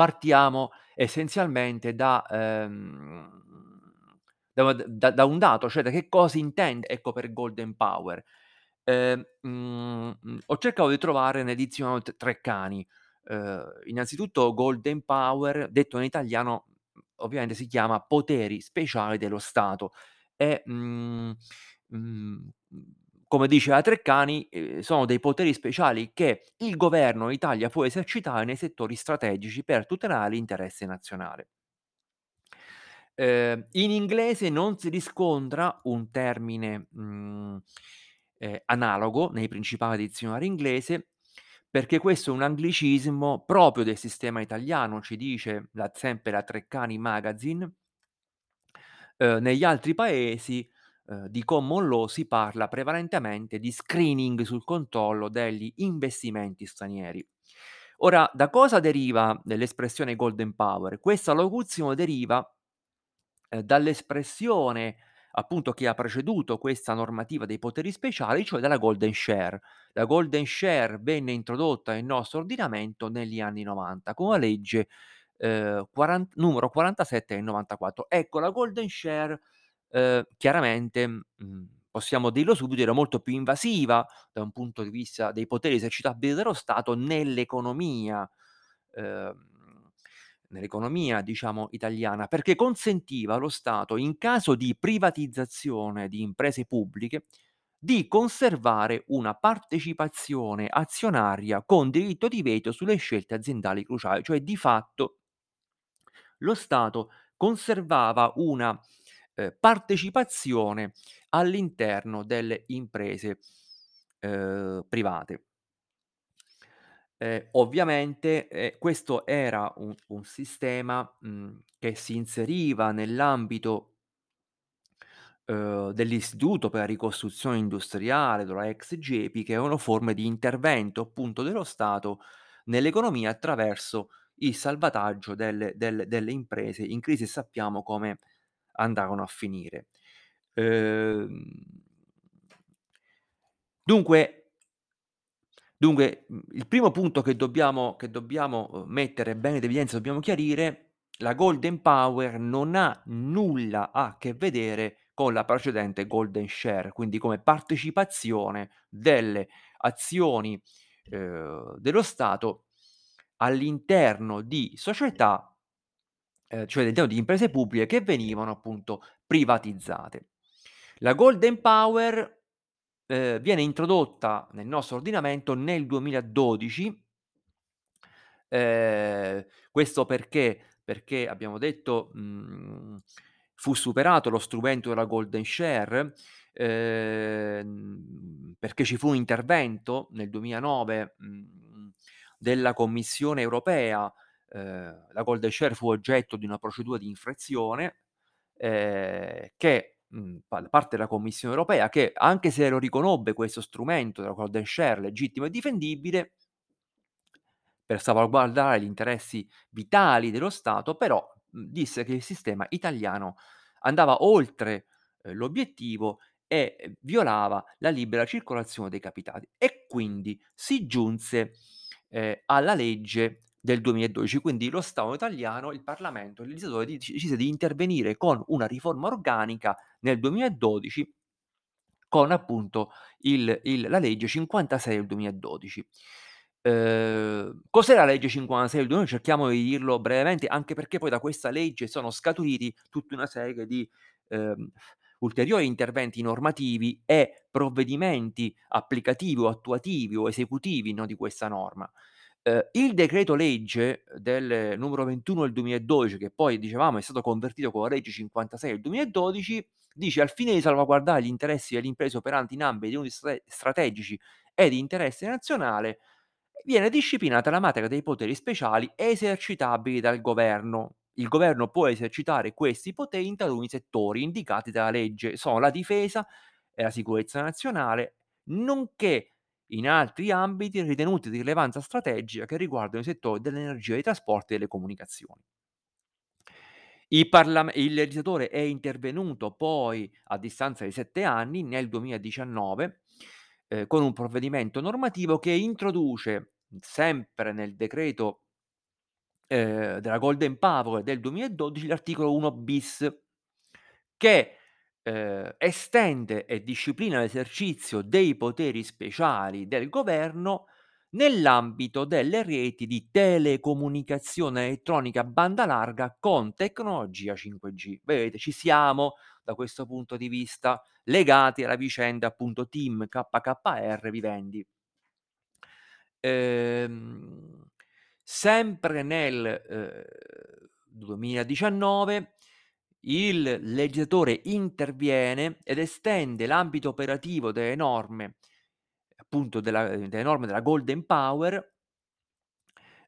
partiamo 0.00 0.70
essenzialmente 0.94 1.94
da, 1.94 2.24
ehm 2.30 3.38
Da 4.52 4.72
da 4.74 5.10
da 5.12 5.24
un 5.26 5.38
dato, 5.38 5.68
cioè 5.70 5.82
da 5.82 5.90
che 5.90 6.08
cosa 6.08 6.36
intende, 6.38 6.88
ecco, 6.88 7.12
per 7.12 7.32
golden 7.32 7.76
power. 7.76 8.22
Ehm, 8.84 9.24
mhmm, 9.42 10.18
mhmm, 10.22 10.38
ho 10.46 10.58
cercato 10.58 10.88
di 10.90 10.98
trovare 10.98 11.42
nel 11.44 11.54
dizionario 11.56 12.02
t 12.02 12.16
Treccani. 12.16 12.86
Ehm, 13.26 13.64
innanzitutto 13.86 14.52
golden 14.54 15.02
power, 15.04 15.68
detto 15.70 15.98
in 15.98 16.04
italiano, 16.04 16.66
ovviamente 17.16 17.54
si 17.54 17.66
chiama 17.66 18.00
poteri 18.00 18.60
speciali 18.60 19.18
dello 19.18 19.38
Stato 19.38 19.92
e, 20.36 20.62
mhmm, 20.66 21.36
mhmm, 21.88 22.50
come 23.30 23.46
dice 23.46 23.70
la 23.70 23.80
Treccani, 23.82 24.48
ehm, 24.50 24.80
sono 24.80 25.06
dei 25.06 25.20
poteri 25.20 25.54
speciali 25.54 26.10
che 26.12 26.42
il 26.58 26.76
governo 26.76 27.30
Italia 27.30 27.68
può 27.70 27.84
esercitare 27.86 28.44
nei 28.44 28.56
settori 28.56 28.96
strategici 28.96 29.64
per 29.64 29.86
tutelare 29.86 30.30
l'interesse 30.34 30.86
nazionale. 30.86 31.46
Ehm, 33.14 33.66
in 33.72 33.90
inglese 33.90 34.48
non 34.48 34.78
si 34.78 34.88
riscontra 34.88 35.80
un 35.84 36.10
termine, 36.10 36.86
mhmm, 36.90 37.60
ehm, 38.38 38.58
analogo 38.66 39.30
nei 39.30 39.48
principali 39.48 40.06
dizionari 40.06 40.46
inglese, 40.46 41.08
perché 41.70 41.98
questo 41.98 42.30
è 42.30 42.34
un 42.34 42.42
anglicismo 42.42 43.44
proprio 43.44 43.84
del 43.84 43.96
sistema 43.96 44.40
italiano, 44.40 45.00
ci 45.02 45.16
dice 45.16 45.68
la 45.72 45.90
sempre 45.94 46.32
la 46.32 46.42
Treccani 46.42 46.98
Magazine. 46.98 47.70
Uhm, 49.18 49.38
negli 49.42 49.64
altri 49.64 49.94
paesi, 49.94 50.68
di 51.28 51.44
common 51.44 51.88
law 51.88 52.06
si 52.06 52.26
parla 52.26 52.68
prevalentemente 52.68 53.58
di 53.58 53.72
screening 53.72 54.42
sul 54.42 54.64
controllo 54.64 55.28
degli 55.28 55.72
investimenti 55.76 56.66
stranieri. 56.66 57.26
Ora, 57.98 58.30
da 58.32 58.48
cosa 58.48 58.80
deriva 58.80 59.38
l'espressione 59.44 60.16
golden 60.16 60.54
power? 60.54 60.98
Questa 61.00 61.32
locuzione 61.32 61.94
deriva 61.94 62.42
ehm, 63.48 63.60
dall'espressione 63.62 64.96
appunto 65.32 65.72
che 65.72 65.86
ha 65.86 65.94
preceduto 65.94 66.58
questa 66.58 66.92
normativa 66.94 67.46
dei 67.46 67.58
poteri 67.60 67.92
speciali, 67.92 68.44
cioè 68.44 68.60
dalla 68.60 68.78
golden 68.78 69.12
share. 69.14 69.60
La 69.92 70.04
golden 70.04 70.44
share 70.46 70.98
venne 71.00 71.32
introdotta 71.32 71.92
nel 71.92 72.04
nostro 72.04 72.40
ordinamento 72.40 73.08
negli 73.08 73.40
anni 73.40 73.62
'90 73.62 74.14
con 74.14 74.30
la 74.30 74.36
legge, 74.38 74.88
ehm, 75.36 75.86
quaran 75.92 76.26
numero 76.34 76.68
47 76.70 77.34
del 77.36 77.44
'94. 77.44 78.06
Ecco, 78.08 78.40
la 78.40 78.50
golden 78.50 78.88
share, 78.88 79.40
ehm, 79.90 80.24
chiaramente, 80.36 81.06
mhmm, 81.06 81.68
possiamo 81.90 82.30
dirlo 82.30 82.54
subito, 82.54 82.82
era 82.82 82.92
molto 82.92 83.20
più 83.20 83.34
invasiva 83.34 84.06
da 84.32 84.42
un 84.42 84.52
punto 84.52 84.82
di 84.82 84.90
vista 84.90 85.32
dei 85.32 85.46
poteri 85.46 85.74
esercitabili 85.76 86.34
dallo 86.34 86.52
Stato 86.54 86.94
nell'economia, 86.94 88.28
ehm, 88.92 89.48
nell'economia 90.48 91.20
diciamo 91.22 91.68
italiana, 91.72 92.26
perché 92.26 92.54
consentiva 92.56 93.34
allo 93.34 93.48
Stato, 93.48 93.96
in 93.96 94.18
caso 94.18 94.54
di 94.54 94.76
privatizzazione 94.78 96.08
di 96.08 96.22
imprese 96.22 96.64
pubbliche, 96.66 97.24
di 97.78 98.06
conservare 98.08 99.04
una 99.08 99.34
partecipazione 99.34 100.66
azionaria 100.68 101.62
con 101.64 101.90
diritto 101.90 102.28
di 102.28 102.42
veto 102.42 102.72
sulle 102.72 102.96
scelte 102.96 103.34
aziendali 103.34 103.84
cruciali, 103.84 104.22
cioè 104.22 104.40
di 104.42 104.56
fatto 104.56 105.18
lo 106.38 106.54
Stato 106.54 107.10
conservava 107.36 108.32
una, 108.36 108.78
ehm, 109.34 109.56
partecipazione 109.60 110.92
all'interno 111.30 112.24
delle 112.24 112.64
imprese, 112.68 113.38
ehm, 114.20 114.84
private. 114.88 115.44
Ehm, 117.22 117.48
ovviamente, 117.52 118.48
ehm, 118.48 118.78
questo 118.78 119.26
era 119.26 119.70
un 119.76 119.94
un 120.08 120.24
sistema, 120.24 121.06
mhmm, 121.20 121.62
che 121.78 121.94
si 121.94 122.16
inseriva 122.16 122.92
nell'ambito 122.92 123.96
uhm, 125.48 125.92
dell'Istituto 125.92 126.68
per 126.68 126.80
la 126.80 126.86
ricostruzione 126.86 127.56
industriale, 127.58 128.44
della 128.44 128.68
ex 128.68 128.96
GEPI, 128.96 129.42
che 129.42 129.52
erano 129.54 129.76
forme 129.78 130.14
di 130.14 130.26
intervento 130.26 131.00
appunto 131.02 131.42
dello 131.42 131.64
Stato 131.64 132.20
nell'economia 132.66 133.30
attraverso 133.30 134.10
il 134.42 134.54
salvataggio 134.54 135.34
delle 135.34 135.72
delle 135.76 136.06
delle 136.06 136.32
imprese 136.32 136.82
in 136.82 137.00
crisi 137.00 137.26
sappiamo 137.26 137.82
come 137.82 138.18
andavano 138.80 139.22
a 139.22 139.26
finire. 139.26 139.86
Uhm 140.54 141.54
dunque 143.86 144.44
dunque, 145.82 146.26
mhmm, 146.28 146.40
il 146.52 146.66
primo 146.68 146.90
punto 146.90 147.22
che 147.22 147.34
dobbiamo 147.36 147.96
che 147.96 148.10
dobbiamo, 148.10 148.68
uhm, 148.70 148.84
mettere 148.88 149.34
bene 149.34 149.56
in 149.56 149.64
evidenza, 149.64 149.96
dobbiamo 149.96 150.20
chiarire, 150.20 150.90
la 151.20 151.32
golden 151.32 151.80
power 151.80 152.38
non 152.38 152.74
ha 152.74 153.00
nulla 153.06 153.90
a 153.90 154.16
che 154.18 154.34
vedere 154.34 155.08
con 155.14 155.32
la 155.32 155.44
precedente 155.46 156.06
golden 156.06 156.46
share, 156.48 156.92
quindi 156.92 157.16
come 157.16 157.38
partecipazione 157.40 158.68
delle 158.90 159.48
azioni, 159.78 160.60
uhm, 161.12 161.78
dello 161.78 162.02
Stato 162.02 162.64
all'interno 163.38 164.42
di 164.42 164.72
società 164.76 165.49
ehm, 166.50 166.66
cioè 166.66 166.82
all'interno 166.82 167.08
di 167.10 167.16
imprese 167.18 167.50
pubbliche 167.50 167.86
che 167.86 168.00
venivano 168.02 168.50
appunto 168.52 169.02
privatizzate. 169.26 170.26
La 170.98 171.14
golden 171.14 171.60
power, 171.60 172.42
ehm, 173.06 173.38
viene 173.40 173.62
introdotta 173.62 174.48
nel 174.52 174.66
nostro 174.66 174.96
ordinamento 174.96 175.54
nel 175.54 175.86
2012 175.86 177.02
ehm, 178.48 179.44
questo 179.70 180.06
perché? 180.06 180.60
Perché 180.84 181.28
abbiamo 181.28 181.58
detto, 181.58 182.10
mhmm, 182.14 182.98
fu 183.54 183.74
superato 183.74 184.30
lo 184.30 184.38
strumento 184.38 184.88
della 184.88 185.04
golden 185.04 185.44
share, 185.44 186.12
ehm, 186.52 188.54
perché 188.58 188.84
ci 188.84 188.96
fu 188.96 189.08
un 189.08 189.16
intervento 189.16 190.08
nel 190.12 190.30
2009, 190.30 191.14
mhmm, 191.18 191.90
della 192.38 192.72
Commissione 192.74 193.42
Europea, 193.42 194.12
ehm, 194.50 195.06
la 195.12 195.22
golden 195.22 195.50
share 195.50 195.74
fu 195.74 195.88
oggetto 195.90 196.36
di 196.36 196.44
una 196.46 196.58
procedura 196.58 196.98
di 196.98 197.08
infrazione, 197.08 197.96
ehm, 198.56 199.48
che, 199.56 199.96
pa 200.48 200.60
da 200.60 200.68
parte 200.68 200.96
della 200.96 201.08
Commissione 201.08 201.54
Europea 201.54 201.88
che, 201.88 202.12
anche 202.14 202.50
se 202.50 202.68
lo 202.68 202.78
riconobbe 202.78 203.32
questo 203.34 203.60
strumento 203.60 204.22
della 204.22 204.34
golden 204.34 204.66
share 204.66 205.00
legittimo 205.00 205.46
e 205.46 205.50
difendibile 205.50 206.30
per 207.90 208.00
salvaguardare 208.00 208.80
gli 208.80 208.84
interessi 208.84 209.48
vitali 209.70 210.30
dello 210.30 210.48
Stato, 210.50 210.94
però, 210.94 211.26
mhmm, 211.50 211.64
disse 211.72 212.04
che 212.04 212.12
il 212.14 212.22
sistema 212.22 212.64
italiano 212.68 213.34
andava 213.80 214.22
oltre, 214.22 214.86
ehm, 215.22 215.32
l'obiettivo 215.34 216.20
e, 216.46 216.94
violava 217.00 217.64
la 217.78 217.90
libera 217.90 218.24
circolazione 218.24 218.90
dei 218.90 219.00
capitali. 219.00 219.48
E 219.58 219.86
quindi 219.88 220.40
si 220.54 220.86
giunse, 220.86 221.52
ehm, 222.10 222.36
alla 222.46 222.74
legge 222.74 223.42
del 223.60 223.80
2012. 223.80 224.38
Quindi 224.38 224.70
lo 224.70 224.80
Stato 224.80 225.14
italiano, 225.14 225.72
il 225.72 225.82
Parlamento, 225.82 226.42
il 226.42 226.48
legislatore 226.50 226.86
decise 226.86 227.36
di 227.36 227.48
intervenire 227.48 228.16
con 228.16 228.42
una 228.48 228.66
riforma 228.66 229.06
organica 229.08 229.76
nel 230.00 230.18
2012 230.20 231.12
con 232.08 232.32
appunto 232.32 232.90
il 233.20 233.60
il 233.64 233.88
la 233.88 233.98
legge 233.98 234.26
56 234.26 234.96
del 234.96 235.06
2012. 235.06 235.86
Uhm, 236.62 237.62
cos'è 237.70 237.94
la 237.94 238.04
legge 238.04 238.28
56 238.28 238.80
del 238.80 238.88
2012? 238.88 239.16
Cerchiamo 239.16 239.48
di 239.48 239.62
dirlo 239.64 239.98
brevemente, 240.00 240.46
anche 240.46 240.74
perché 240.74 240.98
poi 240.98 241.10
da 241.10 241.20
questa 241.20 241.50
legge 241.50 241.86
sono 241.86 242.10
scaturiti 242.10 242.74
tutta 242.90 243.14
una 243.14 243.26
serie 243.26 243.66
di, 243.66 243.88
ehm, 244.28 244.70
ulteriori 245.20 245.66
interventi 245.66 246.22
normativi 246.22 247.00
e 247.06 247.46
provvedimenti 247.50 248.54
applicativi 248.68 249.40
o 249.40 249.48
attuativi 249.48 250.16
o 250.16 250.28
esecutivi, 250.28 250.92
no, 250.92 251.06
di 251.06 251.14
questa 251.14 251.48
norma. 251.48 251.90
Uhm, 252.42 252.60
il 252.72 252.94
decreto 252.94 253.34
legge 253.34 254.04
del 254.16 254.78
numero 254.78 255.04
21 255.04 255.42
del 255.42 255.52
2012, 255.52 256.16
che 256.18 256.30
poi 256.30 256.58
dicevamo 256.58 256.98
è 256.98 257.02
stato 257.02 257.20
convertito 257.20 257.70
con 257.70 257.82
la 257.82 257.88
legge 257.88 258.10
56 258.10 258.70
del 258.72 258.80
2012, 258.80 259.66
dice: 259.94 260.20
"Al 260.22 260.30
fine 260.30 260.54
di 260.54 260.60
salvaguardare 260.62 261.22
gli 261.22 261.26
interessi 261.26 261.74
delle 261.74 261.86
imprese 261.88 262.16
operanti 262.16 262.54
in 262.54 262.62
ambiti 262.62 262.96
strategici 263.46 264.18
e 264.54 264.68
di 264.70 264.78
interesse 264.78 265.26
nazionale, 265.28 265.98
viene 266.64 266.90
disciplinata 266.90 267.50
la 267.50 267.60
materia 267.60 267.88
dei 267.88 268.02
poteri 268.02 268.34
speciali 268.34 268.90
esercitabili 268.96 270.00
dal 270.00 270.20
governo. 270.20 270.96
Il 271.14 271.28
governo 271.28 271.68
può 271.68 271.88
esercitare 271.88 272.54
questi 272.54 272.94
poteri 272.94 273.26
in 273.26 273.36
taluni 273.36 273.68
settori 273.68 274.22
indicati 274.22 274.70
dalla 274.70 274.90
legge, 274.90 275.36
sono 275.36 275.58
la 275.58 275.70
difesa 275.70 276.26
e 276.72 276.82
la 276.82 276.90
sicurezza 276.90 277.42
nazionale, 277.42 278.16
nonché 278.44 279.32
in 279.70 279.88
altri 279.88 280.30
ambiti 280.30 280.80
ritenuti 280.82 281.30
di 281.30 281.38
rilevanza 281.38 281.80
strategica 281.80 282.46
che 282.46 282.56
riguardano 282.56 283.00
i 283.02 283.04
settori 283.04 283.40
dell'energia, 283.40 283.94
dei 283.94 284.02
trasporti 284.02 284.54
e 284.54 284.56
delle 284.56 284.68
comunicazioni". 284.68 285.42
I 287.12 287.28
parlam 287.28 287.70
il 287.74 287.92
legislatore 287.94 288.48
è 288.48 288.58
intervenuto 288.60 289.50
poi 289.52 290.10
a 290.24 290.38
distanza 290.38 290.84
di 290.84 290.92
7 290.92 291.24
anni, 291.24 291.62
nel 291.64 291.88
2019, 291.88 293.00
ehm, 293.68 293.86
con 293.88 294.02
un 294.02 294.12
provvedimento 294.12 294.80
normativo 294.80 295.38
che 295.40 295.50
introduce, 295.50 296.52
sempre 296.80 297.52
nel 297.52 297.74
decreto 297.74 298.42
ehm, 299.52 299.98
della 299.98 300.18
golden 300.18 300.58
power 300.58 301.02
del 301.02 301.18
2012, 301.20 301.86
l'articolo 301.88 302.32
1 302.34 302.52
bis 302.52 303.04
che, 304.16 304.56
ehm, 305.02 305.54
estende 305.58 306.44
e 306.46 306.62
disciplina 306.62 307.20
l'esercizio 307.20 308.02
dei 308.02 308.34
poteri 308.36 308.82
speciali 308.84 309.66
del 309.68 309.88
governo 309.88 310.66
nell'ambito 311.12 312.04
delle 312.04 312.42
reti 312.44 312.86
di 312.86 313.08
telecomunicazione 313.10 314.66
elettronica 314.66 315.20
a 315.22 315.24
banda 315.24 315.66
larga 315.66 316.16
con 316.18 316.54
tecnologia 316.54 317.34
5G. 317.34 318.00
Vedete, 318.04 318.38
ci 318.38 318.52
siamo 318.52 319.14
da 319.42 319.54
questo 319.54 319.86
punto 319.86 320.16
di 320.16 320.28
vista, 320.28 320.80
legati 321.04 321.64
alla 321.64 321.76
vicenda 321.76 322.28
appunto 322.28 322.68
Team 322.68 323.06
KKR 323.08 324.10
Vivendi. 324.10 324.64
Ehm, 326.24 327.68
sempre 328.22 329.02
nel, 329.02 329.46
ehm, 329.68 330.02
2019 330.86 332.34
il 333.04 333.42
legislatore 333.62 334.40
interviene 334.44 335.58
ed 335.62 335.78
estende 335.78 336.46
l'ambito 336.46 336.90
operativo 336.90 337.52
delle 337.52 337.74
norme 337.74 338.36
appunto 339.16 339.60
della 339.60 339.96
delle 339.96 340.22
norme 340.22 340.46
della 340.46 340.60
Golden 340.60 341.04
Power 341.06 341.72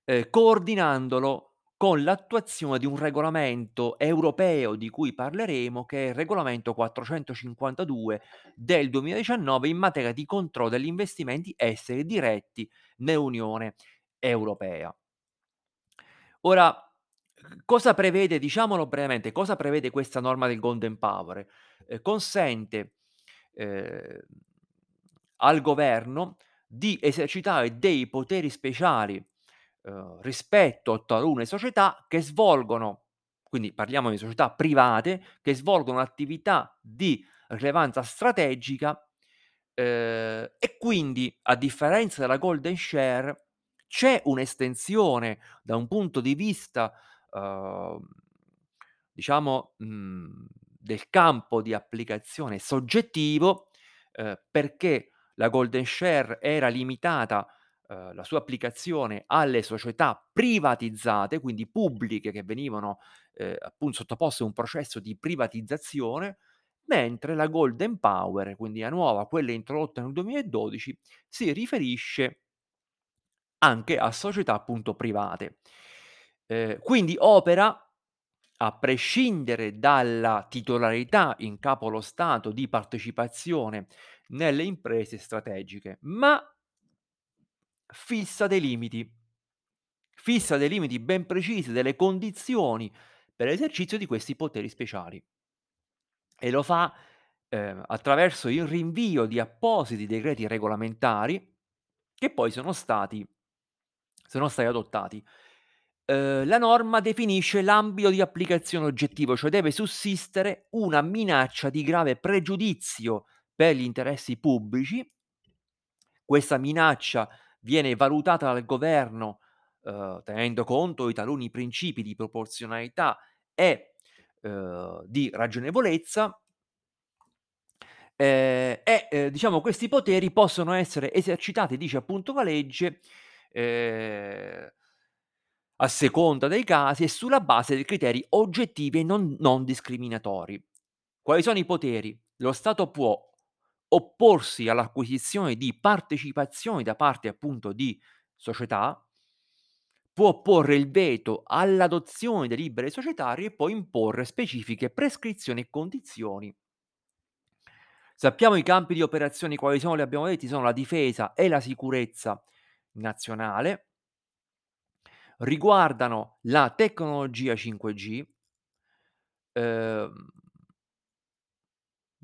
ehm, 0.05 0.31
coordinandolo 0.31 1.49
con 1.77 2.05
l'attuazione 2.05 2.79
di 2.79 2.87
un 2.87 2.97
regolamento 2.97 3.99
europeo 3.99 4.77
di 4.77 4.89
cui 4.89 5.13
parleremo, 5.15 5.85
che 5.85 6.07
è 6.07 6.09
il 6.11 6.15
regolamento 6.15 6.75
452 6.75 8.21
del 8.55 8.89
2019 8.89 9.67
in 9.69 9.79
materia 9.79 10.13
di 10.13 10.25
controllo 10.25 10.69
degli 10.69 10.87
investimenti 10.87 11.53
esteri 11.57 12.05
diretti 12.05 12.69
nell'Unione 12.99 13.75
Europea. 14.21 14.95
Ora, 16.43 16.92
cosa 17.65 17.95
prevede 17.95 18.39
diciamolo 18.39 18.87
brevemente, 18.87 19.33
cosa 19.33 19.57
prevede 19.57 19.91
questa 19.91 20.21
norma 20.21 20.47
del 20.47 20.61
Golden 20.61 20.99
Power? 20.99 21.47
Ehm, 21.87 22.01
consente, 22.03 22.95
ehm, 23.55 24.19
al 25.37 25.61
governo 25.61 26.37
di 26.67 26.99
esercitare 27.03 27.79
dei 27.79 28.09
poteri 28.09 28.49
speciali, 28.51 29.23
uhm, 29.83 30.21
rispetto 30.23 30.93
a 30.93 31.03
talune 31.05 31.45
società 31.45 32.05
che 32.09 32.21
svolgono 32.23 33.01
quindi 33.53 33.75
parliamo 33.75 34.09
di 34.09 34.17
società 34.17 34.51
private, 34.51 35.23
che 35.43 35.55
svolgono 35.55 35.99
attività 36.01 36.75
di 36.81 37.23
rilevanza 37.49 38.01
strategica, 38.03 38.99
ehm, 39.75 40.51
e 40.59 40.77
quindi 40.79 41.39
a 41.43 41.55
differenza 41.57 42.23
della 42.23 42.39
golden 42.39 42.77
share 42.77 43.49
c'è 43.87 44.23
un'estensione 44.25 45.39
da 45.63 45.77
un 45.77 45.87
punto 45.87 46.23
di 46.23 46.35
vista, 46.35 46.95
uhm, 47.33 48.01
diciamo, 49.12 49.75
mhmm, 49.79 50.47
del 50.79 51.09
campo 51.11 51.62
di 51.62 51.75
applicazione 51.75 52.59
soggettivo, 52.59 53.69
ehm, 54.12 54.41
perché 54.51 55.11
la 55.37 55.49
golden 55.49 55.85
share 55.87 56.39
era 56.41 56.69
limitata, 56.69 57.47
uhm, 57.89 58.15
la 58.15 58.25
sua 58.25 58.39
applicazione 58.39 59.25
alle 59.27 59.62
società 59.62 60.27
privatizzate, 60.33 61.41
quindi 61.41 61.69
pubbliche 61.69 62.33
che 62.33 62.43
venivano, 62.43 62.99
ehm, 63.35 63.57
appun 63.61 63.93
sottoposte 63.93 64.43
a 64.43 64.47
un 64.47 64.53
processo 64.53 64.99
di 65.01 65.17
privatizzazione, 65.17 66.39
mentre 66.87 67.35
la 67.35 67.47
golden 67.47 67.99
power, 67.99 68.57
quindi 68.57 68.81
la 68.81 68.89
nuova, 68.91 69.27
quella 69.27 69.53
introdotta 69.53 70.03
nel 70.03 70.12
2012, 70.12 70.97
si 71.29 71.53
riferisce 71.53 72.41
anche 73.59 73.97
a 73.99 74.11
società 74.11 74.55
appunto 74.55 74.95
private. 74.95 75.59
Ehm, 76.52 76.78
quindi 76.80 77.16
opera 77.18 77.75
a 78.59 78.78
prescindere 78.78 79.78
dalla 79.78 80.47
titolarità 80.49 81.35
in 81.38 81.59
capo 81.59 81.87
allo 81.88 82.02
Stato 82.02 82.52
di 82.52 82.68
partecipazione 82.68 83.87
nelle 84.28 84.62
imprese 84.62 85.17
strategiche, 85.19 85.99
ma 86.02 86.41
fissa 87.93 88.47
dei 88.49 88.60
limiti. 88.60 89.08
Fissa 90.15 90.56
dei 90.56 90.69
limiti 90.69 90.99
ben 91.00 91.26
precisi, 91.26 91.73
delle 91.73 91.97
condizioni 91.97 92.93
per 93.34 93.49
l'esercizio 93.49 93.99
di 93.99 94.06
questi 94.06 94.36
poteri 94.36 94.69
speciali. 94.69 95.23
E 96.38 96.50
lo 96.50 96.62
fa, 96.62 96.93
ehm, 97.49 97.84
attraverso 97.86 98.49
il 98.49 98.67
rinvio 98.67 99.26
di 99.26 99.38
appositi 99.38 100.06
decreti 100.06 100.47
regolamentari 100.47 101.54
che 102.15 102.30
poi 102.30 102.50
sono 102.50 102.73
stati 102.73 103.26
sono 104.26 104.49
stati 104.49 104.69
adottati. 104.69 105.23
Uhm, 106.13 106.47
la 106.47 106.59
norma 106.59 107.01
definisce 107.01 107.63
l'ambito 107.63 108.11
di 108.11 108.21
applicazione 108.21 108.87
oggettivo, 108.87 109.37
cioè 109.37 109.51
deve 109.51 109.71
sussistere 109.71 110.67
una 110.71 111.01
minaccia 111.01 111.71
di 111.71 111.83
grave 111.83 112.17
pregiudizio 112.17 113.25
per 113.55 113.77
gli 113.77 113.83
interessi 113.83 114.37
pubblici. 114.39 115.09
Questa 116.25 116.57
minaccia 116.59 117.29
viene 117.61 117.95
valutata 117.95 118.47
dal 118.53 118.65
governo, 118.65 119.41
uhm, 119.83 120.23
tenendo 120.25 120.65
conto 120.65 121.07
di 121.07 121.13
taluni 121.13 121.51
principi 121.51 122.03
di 122.03 122.15
proporzionalità 122.15 123.19
e, 123.55 123.95
uhm, 124.43 125.05
di 125.07 125.31
ragionevolezza 125.33 126.37
ehm, 128.17 128.81
e, 128.85 129.09
ehm, 129.11 129.29
diciamo 129.29 129.61
questi 129.61 129.89
poteri 129.89 130.31
possono 130.31 130.73
essere 130.73 131.13
esercitati, 131.13 131.77
dice 131.77 131.97
appunto 131.99 132.33
la 132.33 132.43
legge, 132.43 133.01
ehm, 133.53 134.71
a 135.82 135.88
seconda 135.88 136.47
dei 136.47 136.62
casi 136.62 137.02
e 137.02 137.08
sulla 137.08 137.40
base 137.40 137.75
di 137.75 137.84
criteri 137.84 138.25
oggettivi 138.30 139.00
e 139.00 139.02
non 139.02 139.36
non 139.40 139.64
discriminatori. 139.64 140.62
Quali 141.21 141.42
sono 141.42 141.58
i 141.58 141.64
poteri? 141.64 142.16
Lo 142.36 142.52
Stato 142.52 142.90
può 142.90 143.21
opporsi 143.88 144.68
all'acquisizione 144.68 145.56
di 145.56 145.76
partecipazioni 145.78 146.82
da 146.82 146.95
parte 146.95 147.28
appunto 147.28 147.73
di 147.73 148.00
società 148.36 149.04
può 150.12 150.42
porre 150.42 150.76
il 150.76 150.90
veto 150.90 151.42
all'adozione 151.45 152.47
di 152.47 152.54
delibere 152.54 152.90
societarie 152.90 153.47
e 153.47 153.54
può 153.54 153.68
imporre 153.68 154.25
specifiche 154.25 154.90
prescrizioni 154.90 155.62
e 155.62 155.71
condizioni. 155.71 156.54
Sappiamo 158.14 158.54
i 158.54 158.62
campi 158.62 158.95
di 158.95 159.02
operazioni 159.02 159.56
quali 159.56 159.80
sono, 159.80 159.95
li 159.95 160.02
abbiamo 160.02 160.26
detti, 160.26 160.47
sono 160.47 160.62
la 160.62 160.73
difesa 160.73 161.32
e 161.32 161.49
la 161.49 161.60
sicurezza 161.60 162.40
nazionale. 162.92 163.92
Riguardano 165.45 166.39
la 166.43 166.71
tecnologia 166.71 167.57
5G. 167.57 168.25
Uhm 169.57 170.33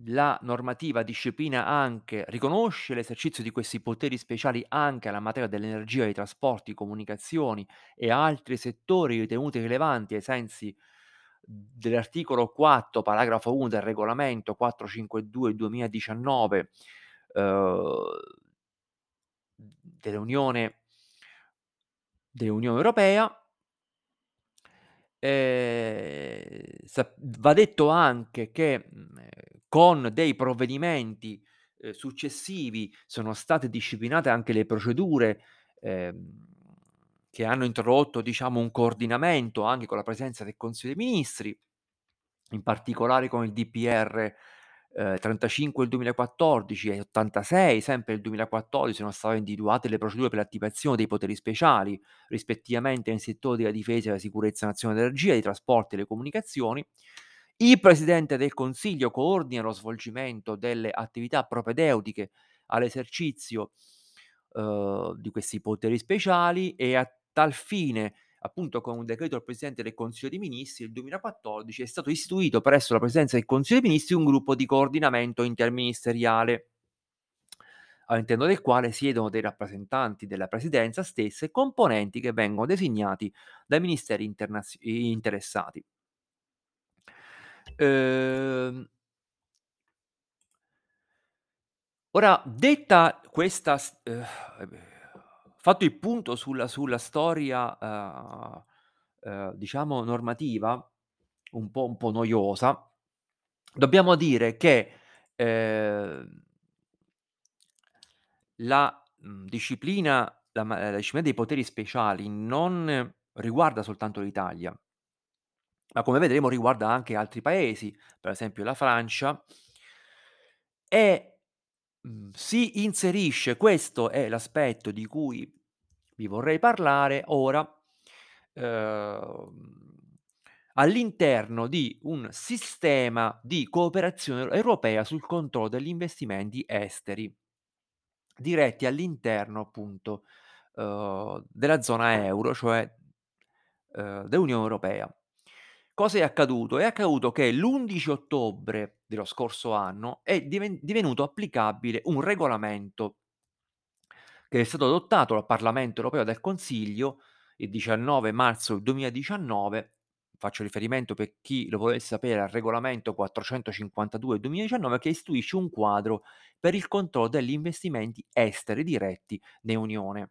la 0.05 0.39
normativa 0.43 1.03
disciplina 1.03 1.67
anche 1.67 2.25
riconosce 2.29 2.95
l'esercizio 2.95 3.43
di 3.43 3.51
questi 3.51 3.81
poteri 3.81 4.17
speciali 4.17 4.65
anche 4.69 5.09
alla 5.09 5.19
materia 5.19 5.49
dell'energia, 5.49 6.05
dei 6.05 6.13
trasporti, 6.15 6.73
comunicazioni 6.73 7.67
e 7.97 8.11
altri 8.11 8.57
settori 8.57 9.19
ritenuti 9.19 9.59
rilevanti 9.59 10.15
ai 10.15 10.21
sensi 10.21 10.75
dell'articolo 11.41 12.49
4, 12.53 13.03
paragrafo 13.03 13.57
1 13.57 13.67
del 13.69 13.83
regolamento 13.83 14.55
452 14.55 15.55
2019, 15.57 16.71
uhm 17.35 18.07
dell'Unione 20.01 20.79
dell'Unione 22.39 22.77
Europea. 22.79 23.31
Sap 26.85 27.15
va 27.39 27.53
detto 27.53 27.89
anche 27.89 28.51
che, 28.51 28.89
mhmm, 28.91 29.17
con 29.69 30.11
dei 30.13 30.35
provvedimenti, 30.35 31.43
uhm, 31.79 31.91
successivi 31.91 32.93
sono 33.07 33.35
state 33.35 33.69
disciplinate 33.69 34.29
anche 34.29 34.53
le 34.53 34.65
procedure, 34.65 35.41
ehm, 35.81 36.47
che 37.31 37.45
hanno 37.45 37.65
introdotto 37.65 38.21
diciamo 38.21 38.59
un 38.61 38.71
coordinamento 38.71 39.63
anche 39.65 39.87
con 39.87 39.97
la 39.97 40.03
presenza 40.03 40.45
del 40.45 40.57
Consiglio 40.57 40.95
dei 40.95 41.05
Ministri, 41.07 41.59
in 42.53 42.63
particolare 42.63 43.29
con 43.29 43.45
il 43.45 43.53
DPR, 43.53 44.35
uhm, 44.95 45.17
35 45.19 45.83
del 45.85 45.91
2014 45.93 46.89
e 46.91 47.01
86 47.01 47.81
sempre 47.81 48.15
del 48.15 48.23
2014 48.23 48.99
sono 48.99 49.11
state 49.11 49.37
individuate 49.37 49.89
le 49.89 49.99
procedure 49.99 50.29
per 50.29 50.39
l'attivazione 50.39 50.97
dei 50.97 51.07
poteri 51.07 51.35
speciali, 51.37 52.01
rispettivamente 52.29 53.11
nei 53.11 53.21
settori 53.21 53.59
della 53.59 53.71
difesa 53.73 53.99
e 54.07 54.09
della 54.09 54.19
sicurezza 54.19 54.67
nazionale 54.67 55.01
dell'energia, 55.01 55.33
dei 55.33 55.43
trasporti 55.43 55.95
e 55.95 55.99
le 55.99 56.07
comunicazioni. 56.07 56.85
Il 57.61 57.81
Presidente 57.81 58.37
del 58.37 58.55
Consiglio 58.55 59.11
coordina 59.11 59.63
lo 59.63 59.73
svolgimento 59.73 60.55
delle 60.57 60.91
attività 60.91 61.43
propedeutiche 61.45 62.31
all'esercizio, 62.67 63.73
uhm, 64.53 65.15
di 65.21 65.31
questi 65.31 65.61
poteri 65.61 65.99
speciali 65.99 66.75
e 66.77 66.95
a 66.97 67.11
tal 67.33 67.53
fine, 67.53 68.15
appunto 68.49 68.81
con 68.81 68.99
un 68.99 69.05
decreto 69.05 69.37
del 69.37 69.45
Presidente 69.45 69.83
del 69.83 69.95
Consiglio 69.95 70.31
dei 70.31 70.39
Ministri 70.39 70.85
del 70.85 70.93
2014 70.95 71.83
è 71.83 71.87
stato 71.87 72.11
istituito 72.11 72.61
presso 72.61 72.93
la 72.95 72.99
Presidenza 72.99 73.37
del 73.37 73.45
Consiglio 73.45 73.81
dei 73.81 73.91
Ministri 73.91 74.15
un 74.15 74.25
gruppo 74.25 74.55
di 74.55 74.67
coordinamento 74.67 75.43
interministeriale 75.43 76.71
all'interno 78.07 78.47
del 78.47 78.61
quale 78.61 78.91
siedono 78.91 79.29
dei 79.29 79.43
rappresentanti 79.43 80.27
della 80.27 80.49
Presidenza 80.49 81.03
stessa 81.03 81.45
e 81.47 81.51
componenti 81.51 82.21
che 82.21 82.33
vengono 82.33 82.67
designati 82.67 83.33
dai 83.67 83.81
ministeri 83.81 84.25
internazio 84.25 84.79
interessati. 84.83 85.85
Uhm 87.79 88.89
ora 92.13 92.43
detta 92.45 93.21
questa 93.31 93.81
uhm, 94.05 94.25
fatto 95.71 95.85
il 95.85 95.99
punto 95.99 96.35
sulla 96.37 96.67
sulla 96.69 96.99
storia, 96.99 97.77
uhm, 97.81 98.65
uhm, 99.21 99.53
diciamo 99.55 100.03
normativa, 100.05 100.91
un 101.53 101.71
po' 101.71 101.87
un 101.87 101.97
po' 101.97 102.11
noiosa, 102.11 102.91
dobbiamo 103.75 104.15
dire 104.17 104.57
che, 104.57 104.93
ehm 105.37 106.43
la, 108.61 109.03
disciplina 109.45 110.33
la 110.53 110.65
la 110.65 110.97
disciplina 110.97 111.23
dei 111.25 111.35
poteri 111.35 111.63
speciali 111.63 112.29
non 112.29 113.13
riguarda 113.35 113.83
soltanto 113.83 114.21
l'Italia 114.21 114.77
ma 115.95 116.03
come 116.03 116.19
vedremo 116.19 116.49
riguarda 116.49 116.89
anche 116.89 117.17
altri 117.17 117.41
paesi, 117.41 117.97
per 118.21 118.33
esempio 118.33 118.63
la 118.65 118.75
Francia 118.75 119.43
e, 120.93 121.35
si 122.33 122.85
inserisce 122.85 123.57
questo 123.57 124.11
è 124.11 124.29
l'aspetto 124.29 124.91
di 124.91 125.05
cui 125.05 125.58
vi 126.19 126.27
vorrei 126.27 126.59
parlare 126.59 127.23
ora, 127.27 127.61
uhm, 128.55 129.53
all'interno 130.75 131.67
di 131.69 131.99
un 132.03 132.29
sistema 132.31 133.39
di 133.43 133.69
cooperazione 133.69 134.51
europea 134.55 135.05
sul 135.05 135.21
controllo 135.25 135.69
degli 135.69 135.89
investimenti 135.89 136.65
esteri 136.67 137.33
diretti 138.37 138.87
all'interno 138.87 139.61
appunto, 139.61 140.25
uhm, 140.75 141.45
della 141.49 141.83
zona 141.83 142.25
euro, 142.25 142.55
cioè, 142.55 142.89
uhm, 143.95 144.25
dell'Unione 144.27 144.63
Europea. 144.63 145.13
Cosa 145.95 146.19
è 146.19 146.23
accaduto? 146.23 146.79
È 146.79 146.85
accaduto 146.85 147.33
che 147.33 147.51
l'11 147.53 148.11
ottobre 148.11 149.01
dello 149.07 149.25
scorso 149.25 149.73
anno 149.73 150.21
è 150.23 150.43
diven 150.43 150.79
divenuto 150.81 151.25
applicabile 151.25 152.03
un 152.05 152.21
regolamento 152.21 153.18
che 154.49 154.61
è 154.61 154.65
stato 154.65 154.87
adottato 154.87 155.35
dal 155.35 155.47
Parlamento 155.47 156.01
Europeo 156.01 156.23
e 156.23 156.25
dal 156.25 156.41
Consiglio 156.41 157.21
il 157.57 157.71
19 157.71 158.33
marzo 158.33 158.79
2019, 158.79 159.93
faccio 160.39 160.63
riferimento 160.63 161.15
per 161.15 161.35
chi 161.41 161.69
lo 161.69 161.79
volesse 161.79 162.07
sapere 162.07 162.41
al 162.41 162.49
regolamento 162.49 163.15
452 163.15 164.33
del 164.33 164.41
2019 164.41 164.99
che 164.99 165.09
istituisce 165.11 165.57
un 165.57 165.69
quadro 165.71 166.23
per 166.59 166.75
il 166.75 166.89
controllo 166.89 167.29
degli 167.29 167.51
investimenti 167.51 168.25
esteri 168.33 168.85
diretti 168.85 169.41
nell'Unione. 169.63 170.31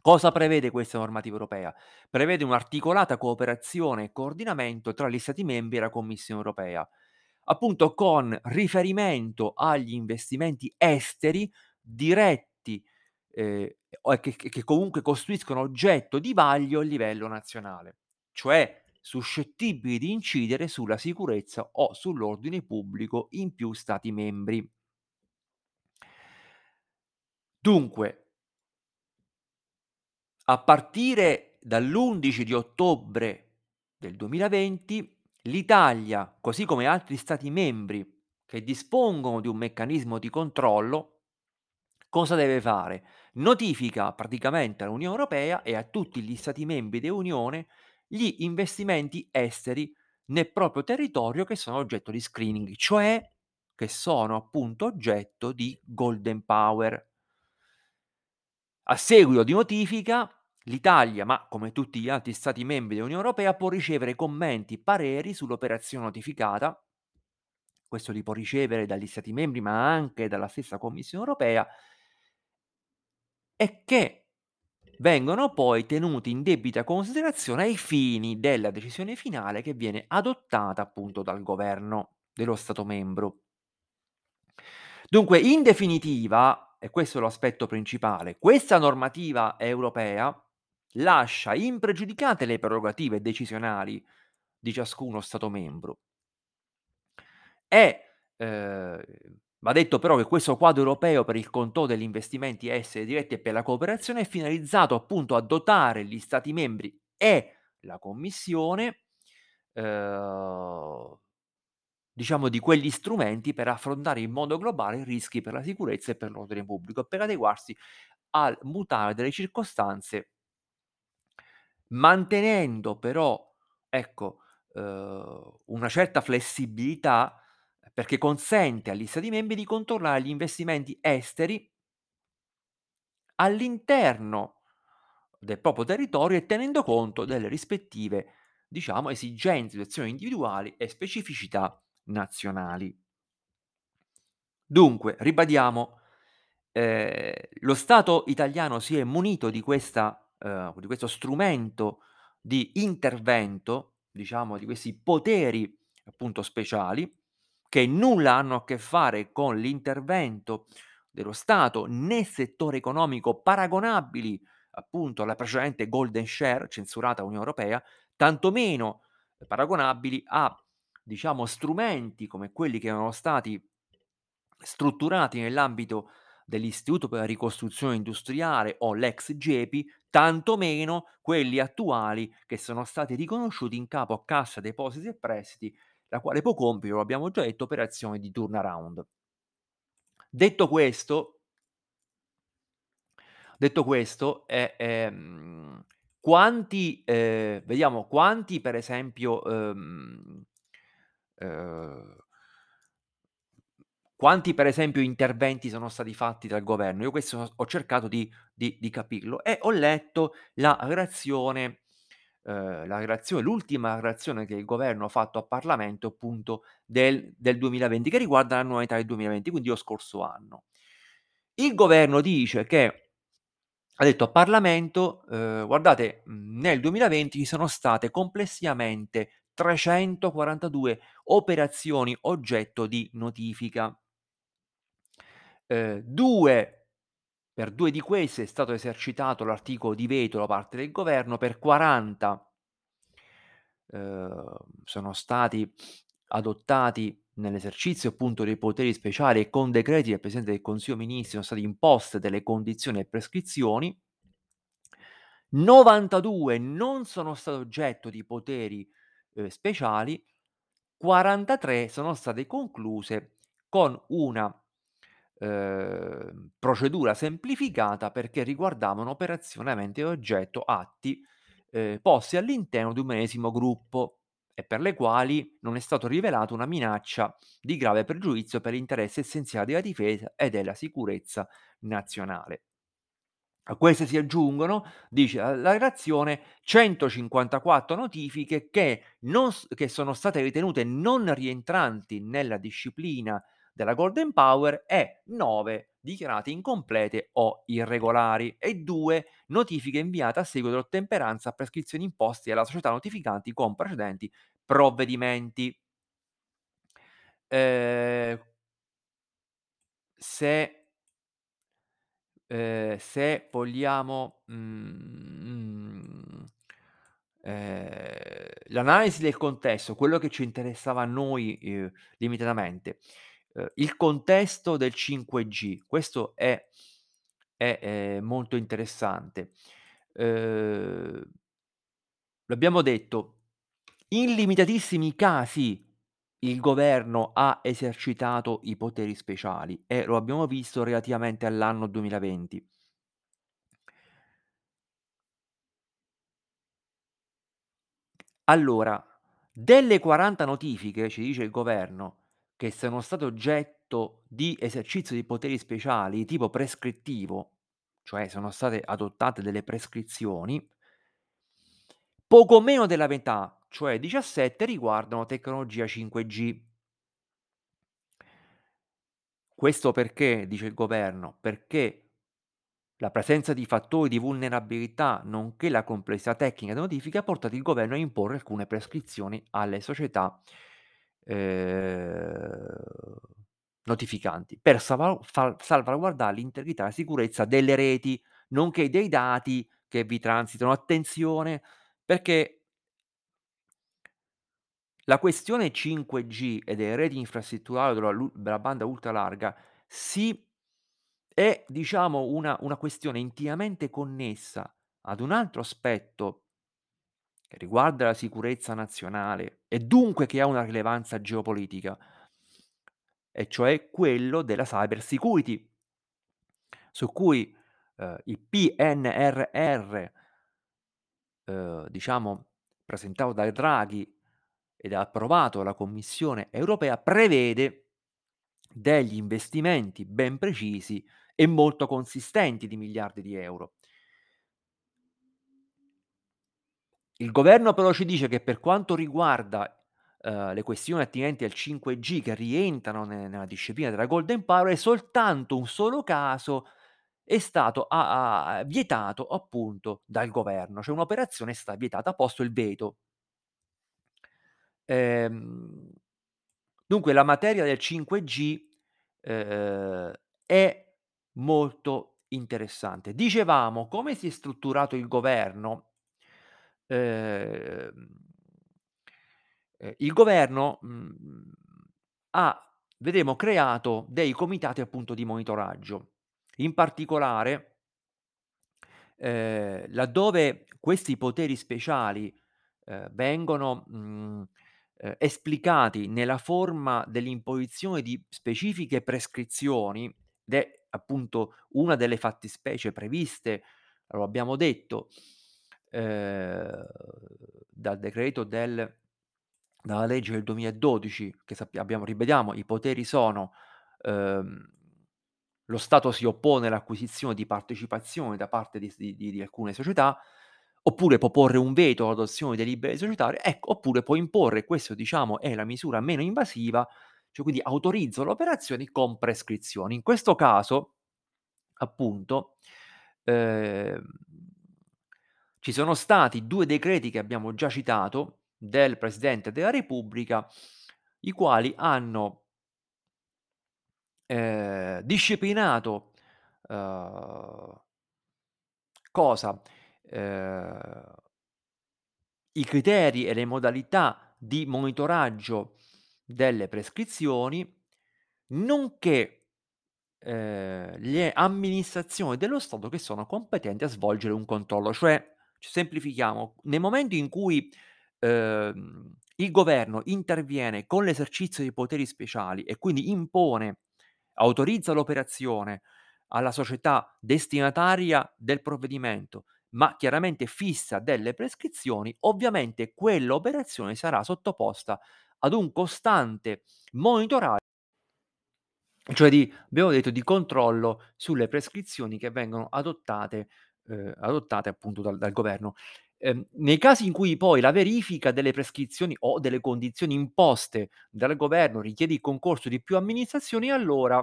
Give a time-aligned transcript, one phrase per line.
[0.00, 1.74] Cosa prevede questa normativa europea?
[2.10, 6.86] Prevede un'articolata cooperazione e coordinamento tra gli stati membri e la Commissione Europea,
[7.44, 12.53] appunto con riferimento agli investimenti esteri diretti,
[13.34, 13.68] ehm,
[14.02, 17.96] o e che che comunque costituiscono oggetto di vaglio a livello nazionale,
[18.32, 24.66] cioè suscettibili di incidere sulla sicurezza o sull'ordine pubblico in più stati membri.
[27.60, 28.24] Dunque
[30.46, 33.52] a partire dall'11 di ottobre
[33.96, 41.20] del 2020 l'Italia, così come altri stati membri che dispongono di un meccanismo di controllo,
[42.08, 43.06] cosa deve fare?
[43.36, 47.66] Notifica praticamente all'Unione Europea e a tutti gli stati membri dell'Unione
[48.06, 49.92] gli investimenti esteri
[50.26, 53.20] nel proprio territorio che sono oggetto di screening, cioè
[53.74, 57.08] che sono appunto oggetto di golden power.
[58.84, 60.30] A seguito di notifica
[60.64, 66.04] l'Italia, ma come tutti gli altri stati membri dell'Unione Europea, può ricevere commenti, pareri sull'operazione
[66.04, 66.82] notificata
[67.88, 71.66] questo li può ricevere dagli stati membri, ma anche dalla stessa Commissione Europea
[73.56, 74.24] e che
[74.98, 81.22] vengono poi tenuti in debita considerazione ai fini della decisione finale che viene adottata appunto
[81.22, 83.40] dal governo dello stato membro.
[85.08, 90.36] Dunque in definitiva, e questo è l'aspetto principale, questa normativa europea
[90.94, 94.04] lascia impregiudicate le prerogative decisionali
[94.58, 95.98] di ciascuno stato membro.
[97.68, 98.00] E,
[98.36, 99.02] ehm,
[99.64, 103.38] va detto però che questo quadro europeo per il controllo degli investimenti esteri diretti e
[103.38, 109.04] per la cooperazione è finalizzato appunto a dotare gli stati membri e la Commissione,
[109.74, 111.16] uhm,
[112.12, 116.16] diciamo di quegli strumenti per affrontare in modo globale i rischi per la sicurezza e
[116.16, 117.76] per l'ordine pubblico e per adeguarsi
[118.30, 120.28] al mutare delle circostanze
[121.88, 123.38] mantenendo però,
[123.88, 124.38] ecco,
[124.74, 127.38] uhm, una certa flessibilità
[127.92, 131.70] perché consente agli stati membri di controllare gli investimenti esteri
[133.36, 134.62] all'interno
[135.38, 138.26] del proprio territorio e tenendo conto delle rispettive,
[138.68, 142.96] diciamo, esigenze, situazioni individuali e specificità nazionali.
[144.66, 145.98] Dunque, ribadiamo,
[146.72, 152.00] ehm, lo Stato italiano si è munito di questa uhm, di questo strumento
[152.40, 157.10] di intervento, diciamo di questi poteri appunto speciali,
[157.74, 160.66] che nulla hanno a che fare con l'intervento
[161.10, 164.40] dello Stato nel settore economico paragonabili
[164.76, 167.82] appunto alla precedente golden share censurata dall'Unione Europea,
[168.14, 169.00] tantomeno
[169.48, 170.56] paragonabili a,
[171.02, 173.60] diciamo, strumenti come quelli che erano stati
[174.56, 176.10] strutturati nell'ambito
[176.46, 183.76] dell'Istituto per la ricostruzione industriale o l'ex GEPI, tantomeno quelli attuali che sono stati riconosciuti
[183.76, 185.76] in capo a Cassa Depositi e Prestiti,
[186.08, 189.04] la quale può compiere, lo abbiamo già detto, operazioni di turnaround.
[190.32, 191.38] Detto questo
[193.60, 195.84] detto questo, e ehm,
[196.20, 200.42] quanti ehm, vediamo quanti per esempio, uhm,
[201.40, 202.16] uhm
[204.20, 207.02] quanti per esempio interventi sono stati fatti dal governo?
[207.02, 211.83] Io questo ho cercato di di di capirlo e ho letto la relazione,
[212.44, 217.58] ehm, la relazione l'ultima relazione che il governo ha fatto a Parlamento appunto del del
[217.58, 220.64] 2020, che riguarda l'annualità del 2020, quindi lo scorso anno.
[221.56, 223.10] Il governo dice che
[223.96, 232.16] ha detto a Parlamento, ehm: "Guardate, mhmm, nel 2020 ci sono state complessivamente 342 operazioni
[232.22, 233.96] oggetto di notifica".
[235.70, 236.83] Ehm, 2
[237.54, 241.60] per 2 di queste è stato esercitato l'articolo di veto da parte del governo, per
[241.60, 242.52] 40
[243.92, 245.72] ehm, sono stati
[246.28, 251.32] adottati nell'esercizio appunto dei poteri speciali e con decreti del Presidente del Consiglio dei Ministri
[251.32, 253.96] sono state imposte delle condizioni e prescrizioni.
[255.50, 258.88] 92 non sono state oggetto di poteri,
[259.34, 260.20] ehm, speciali,
[260.96, 263.36] 43 sono state concluse
[263.68, 264.52] con una,
[265.38, 271.20] ehm, procedura semplificata perché riguardavano operazioni aventi a oggetto atti,
[271.70, 274.20] ehm, posti all'interno di un medesimo gruppo
[274.54, 279.20] e per le quali non è stato rivelato una minaccia di grave pregiudizio per l'interesse
[279.20, 281.48] essenziale della difesa e della sicurezza
[281.80, 282.62] nazionale.
[283.66, 290.42] A queste si aggiungono, dice la la relazione, 154 notifiche che non che sono state
[290.42, 293.42] ritenute non rientranti nella disciplina
[293.74, 300.76] della Golden Power e 9 dichiarate incomplete o irregolari e 2 notifiche inviate a seguito
[300.76, 304.30] dell'ottemperanza a prescrizioni imposte alla società notificanti con precedenti
[304.66, 305.74] provvedimenti.
[307.52, 308.38] Ehm
[310.20, 310.80] se
[312.50, 316.44] ehm, se vogliamo, mhmm,
[317.42, 322.98] ehm, l'analisi del contesto, quello che ci interessava a noi, uhm, limitatamente,
[323.54, 326.64] uhm, il contesto del 5G, questo è
[327.56, 329.52] è, ehm, molto interessante.
[330.14, 331.24] Uhm
[332.46, 333.36] l'abbiamo detto,
[334.08, 335.82] in limitatissimi casi
[336.40, 342.66] il governo ha esercitato i poteri speciali e lo abbiamo visto relativamente all'anno 2020.
[348.44, 349.02] Allora,
[349.52, 352.23] delle 40 notifiche, ci dice il governo,
[352.56, 357.52] che sono state oggetto di esercizio di poteri speciali tipo prescrittivo,
[358.02, 360.66] cioè sono state adottate delle prescrizioni
[362.26, 366.60] poco meno della metà, cioè 17, riguardano tecnologia 5G.
[369.54, 372.00] Questo perché, dice il governo, perché
[372.96, 377.62] la presenza di fattori di vulnerabilità, nonché la complessità tecnica della notifica, ha portato il
[377.62, 380.40] governo a imporre alcune prescrizioni alle società,
[381.24, 382.66] ehm,
[383.86, 390.72] notificanti per salvaguardare l'integrità e la sicurezza delle reti, nonché dei dati che vi transitano.
[390.72, 391.62] Attenzione
[392.04, 392.60] perché
[395.06, 399.54] la questione 5G e delle reti infrastrutturali della della banda ultralarga
[399.86, 400.46] si
[401.34, 406.43] è diciamo una una questione intimamente connessa ad un altro aspetto
[407.58, 411.96] riguarda la sicurezza nazionale e dunque che ha una rilevanza geopolitica
[413.36, 415.68] e cioè quello della cyber security
[416.92, 417.52] su cui,
[417.96, 420.12] uhm, il PNRR
[421.46, 422.46] uhm, diciamo
[422.84, 424.10] presentato da Draghi
[424.76, 427.86] ed approvato dalla Commissione Europea, prevede
[428.72, 433.74] degli investimenti ben precisi e molto consistenti di miliardi di euro.
[437.24, 439.74] Il governo però ci dice che per quanto riguarda,
[440.24, 444.76] uhm, le questioni attinenti al 5G che rientrano ne nella disciplina della Golden Power, è
[444.76, 446.66] soltanto un solo caso
[447.24, 452.42] è stato a a vietato appunto dal governo, cioè un'operazione è stata vietata, ha posto
[452.42, 452.96] il veto.
[454.88, 455.90] Ehm,
[456.86, 458.60] dunque la materia del 5G,
[459.22, 460.12] uhm,
[460.46, 460.94] è
[461.38, 463.14] molto interessante.
[463.14, 465.93] Dicevamo, come si è strutturato il governo
[466.86, 468.08] ehm,
[469.78, 471.50] ehm, il governo, mhmm,
[472.30, 472.58] ha
[472.98, 476.12] vedremo creato dei comitati appunto di monitoraggio.
[476.56, 477.76] In particolare
[479.16, 482.32] ehm, laddove questi poteri speciali,
[482.86, 484.44] ehm, vengono, mhmm,
[484.98, 490.04] ehm, esplicati nella forma dell'imposizione di specifiche prescrizioni
[490.46, 493.62] ed è appunto una delle fattispecie previste,
[494.08, 495.08] lo abbiamo detto,
[495.94, 496.86] ehm,
[497.70, 498.92] dal decreto del
[499.82, 503.52] dalla legge del 2012 che sappia abbiamo rivediamo i poteri sono,
[504.02, 504.66] uhm,
[505.66, 510.18] lo Stato si oppone all'acquisizione di partecipazioni da parte di di di alcune società,
[510.82, 515.40] oppure può porre un veto all'adozione delle libere societarie, ecco, oppure può imporre, questo diciamo
[515.40, 516.86] è la misura meno invasiva,
[517.30, 519.94] cioè quindi autorizzo l'operazione con prescrizioni.
[519.96, 520.94] In questo caso,
[521.78, 522.56] appunto,
[523.24, 524.02] ehm,
[525.64, 530.46] ci sono stati 2 decreti che abbiamo già citato del Presidente della Repubblica,
[531.20, 532.42] i quali hanno
[534.30, 536.12] ehm, disciplinato,
[536.68, 537.82] uhm
[539.12, 539.62] cosa?
[540.10, 541.14] Ehm
[542.56, 545.76] i criteri e le modalità di monitoraggio
[546.24, 547.66] delle prescrizioni,
[548.48, 549.46] nonché,
[550.18, 554.92] ehm, le amministrazioni dello Stato che sono competenti a svolgere un controllo.
[554.92, 555.33] Cioè, ci
[555.70, 557.70] semplifichiamo, nel momento in cui,
[558.20, 563.78] ehm, il governo interviene con l'esercizio di poteri speciali e quindi impone,
[564.34, 565.82] autorizza l'operazione
[566.28, 574.98] alla società destinataria del provvedimento, ma chiaramente fissa delle prescrizioni, ovviamente quell'operazione sarà sottoposta
[575.40, 577.56] ad un costante monitora
[579.12, 583.48] cioè di abbiamo detto di controllo sulle prescrizioni che vengono adottate
[583.88, 585.74] ehm, adottate appunto dal dal governo.
[586.18, 591.36] Ehm, nei casi in cui poi la verifica delle prescrizioni o delle condizioni imposte dal
[591.36, 594.22] governo richiede il concorso di più amministrazioni, allora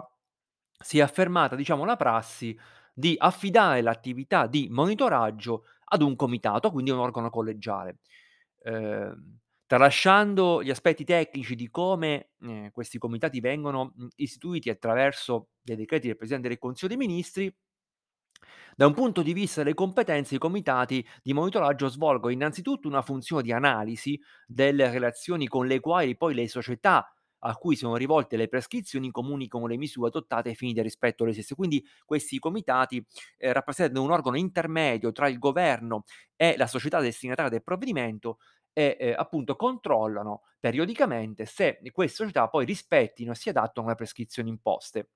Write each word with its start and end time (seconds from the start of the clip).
si 0.83 0.99
è 0.99 1.01
affermata, 1.01 1.55
diciamo, 1.55 1.85
la 1.85 1.95
prassi 1.95 2.57
di 2.93 3.15
affidare 3.17 3.81
l'attività 3.81 4.47
di 4.47 4.67
monitoraggio 4.69 5.65
ad 5.85 6.01
un 6.01 6.15
comitato, 6.15 6.71
quindi 6.71 6.91
un 6.91 6.99
organo 6.99 7.29
collegiale. 7.29 7.99
Ehm, 8.63 9.39
tralasciando 9.65 10.61
gli 10.63 10.69
aspetti 10.69 11.03
tecnici 11.05 11.55
di 11.55 11.69
come, 11.69 12.31
ehm, 12.41 12.71
questi 12.71 12.97
comitati 12.97 13.39
vengono, 13.39 13.93
istituiti 14.15 14.69
attraverso 14.69 15.49
dei 15.61 15.75
decreti 15.75 16.07
del 16.07 16.17
Presidente 16.17 16.49
del 16.49 16.57
Consiglio 16.59 16.95
dei 16.95 17.07
Ministri 17.07 17.53
da 18.81 18.87
un 18.87 18.95
punto 18.95 19.21
di 19.21 19.33
vista 19.33 19.61
delle 19.61 19.75
competenze, 19.75 20.33
i 20.33 20.39
comitati 20.39 21.07
di 21.21 21.33
monitoraggio 21.33 21.87
svolgono 21.87 22.33
innanzitutto 22.33 22.87
una 22.87 23.03
funzione 23.03 23.43
di 23.43 23.51
analisi 23.51 24.19
delle 24.47 24.89
relazioni 24.89 25.47
con 25.47 25.67
le 25.67 25.79
quali 25.79 26.17
poi 26.17 26.33
le 26.33 26.47
società 26.47 27.07
a 27.43 27.55
cui 27.57 27.75
sono 27.75 27.95
rivolte 27.95 28.37
le 28.37 28.47
prescrizioni 28.47 29.11
comunicano 29.11 29.67
le 29.67 29.77
misure 29.77 30.07
adottate 30.07 30.49
ai 30.49 30.55
fini 30.55 30.73
del 30.73 30.83
rispetto 30.85 31.23
delle 31.23 31.35
stesse. 31.35 31.53
Quindi 31.53 31.85
questi 32.05 32.39
comitati, 32.39 33.05
ehm, 33.37 33.53
rappresentano 33.53 34.03
un 34.03 34.09
organo 34.09 34.37
intermedio 34.37 35.11
tra 35.11 35.27
il 35.29 35.37
governo 35.37 36.03
e 36.35 36.55
la 36.57 36.65
società 36.65 36.99
destinataria 37.01 37.51
del 37.51 37.61
provvedimento 37.63 38.39
e, 38.73 38.97
ehm, 38.99 39.13
appunto 39.15 39.55
controllano 39.55 40.41
periodicamente 40.59 41.45
se 41.45 41.79
queste 41.91 42.15
società 42.23 42.47
poi 42.47 42.65
rispettino 42.65 43.31
e 43.33 43.35
si 43.35 43.49
adattano 43.49 43.85
alle 43.85 43.95
prescrizioni 43.95 44.49
imposte. 44.49 45.09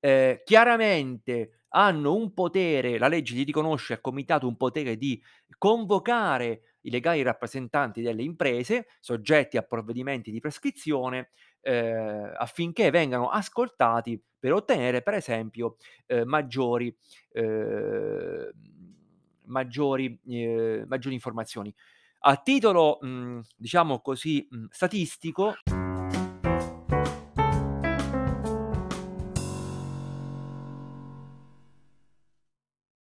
Ehm, 0.00 0.38
chiaramente 0.44 1.64
hanno 1.72 2.14
un 2.14 2.32
potere 2.34 2.98
la 2.98 3.06
legge 3.08 3.34
gli 3.34 3.44
riconosce 3.44 3.92
al 3.94 4.00
comitato 4.00 4.46
un 4.48 4.56
potere 4.56 4.96
di 4.96 5.22
convocare 5.58 6.62
i 6.82 6.90
legali 6.90 7.22
rappresentanti 7.22 8.00
delle 8.02 8.22
imprese, 8.22 8.86
soggetti 9.00 9.56
a 9.58 9.62
provvedimenti 9.62 10.30
di 10.32 10.40
prescrizione, 10.40 11.30
ehm, 11.60 12.32
affinché 12.38 12.90
vengano 12.90 13.28
ascoltati 13.30 14.20
per 14.38 14.52
ottenere 14.54 15.02
per 15.02 15.14
esempio, 15.14 15.76
ehm, 16.06 16.26
maggiori 16.26 16.94
ehm, 17.32 18.50
maggiori 19.46 20.18
ehm, 20.28 20.84
maggiori 20.88 21.14
informazioni. 21.14 21.74
A 22.22 22.36
titolo, 22.36 22.98
mhmm, 23.02 23.40
diciamo 23.56 24.00
così, 24.00 24.46
mhmm, 24.50 24.66
statistico 24.70 25.54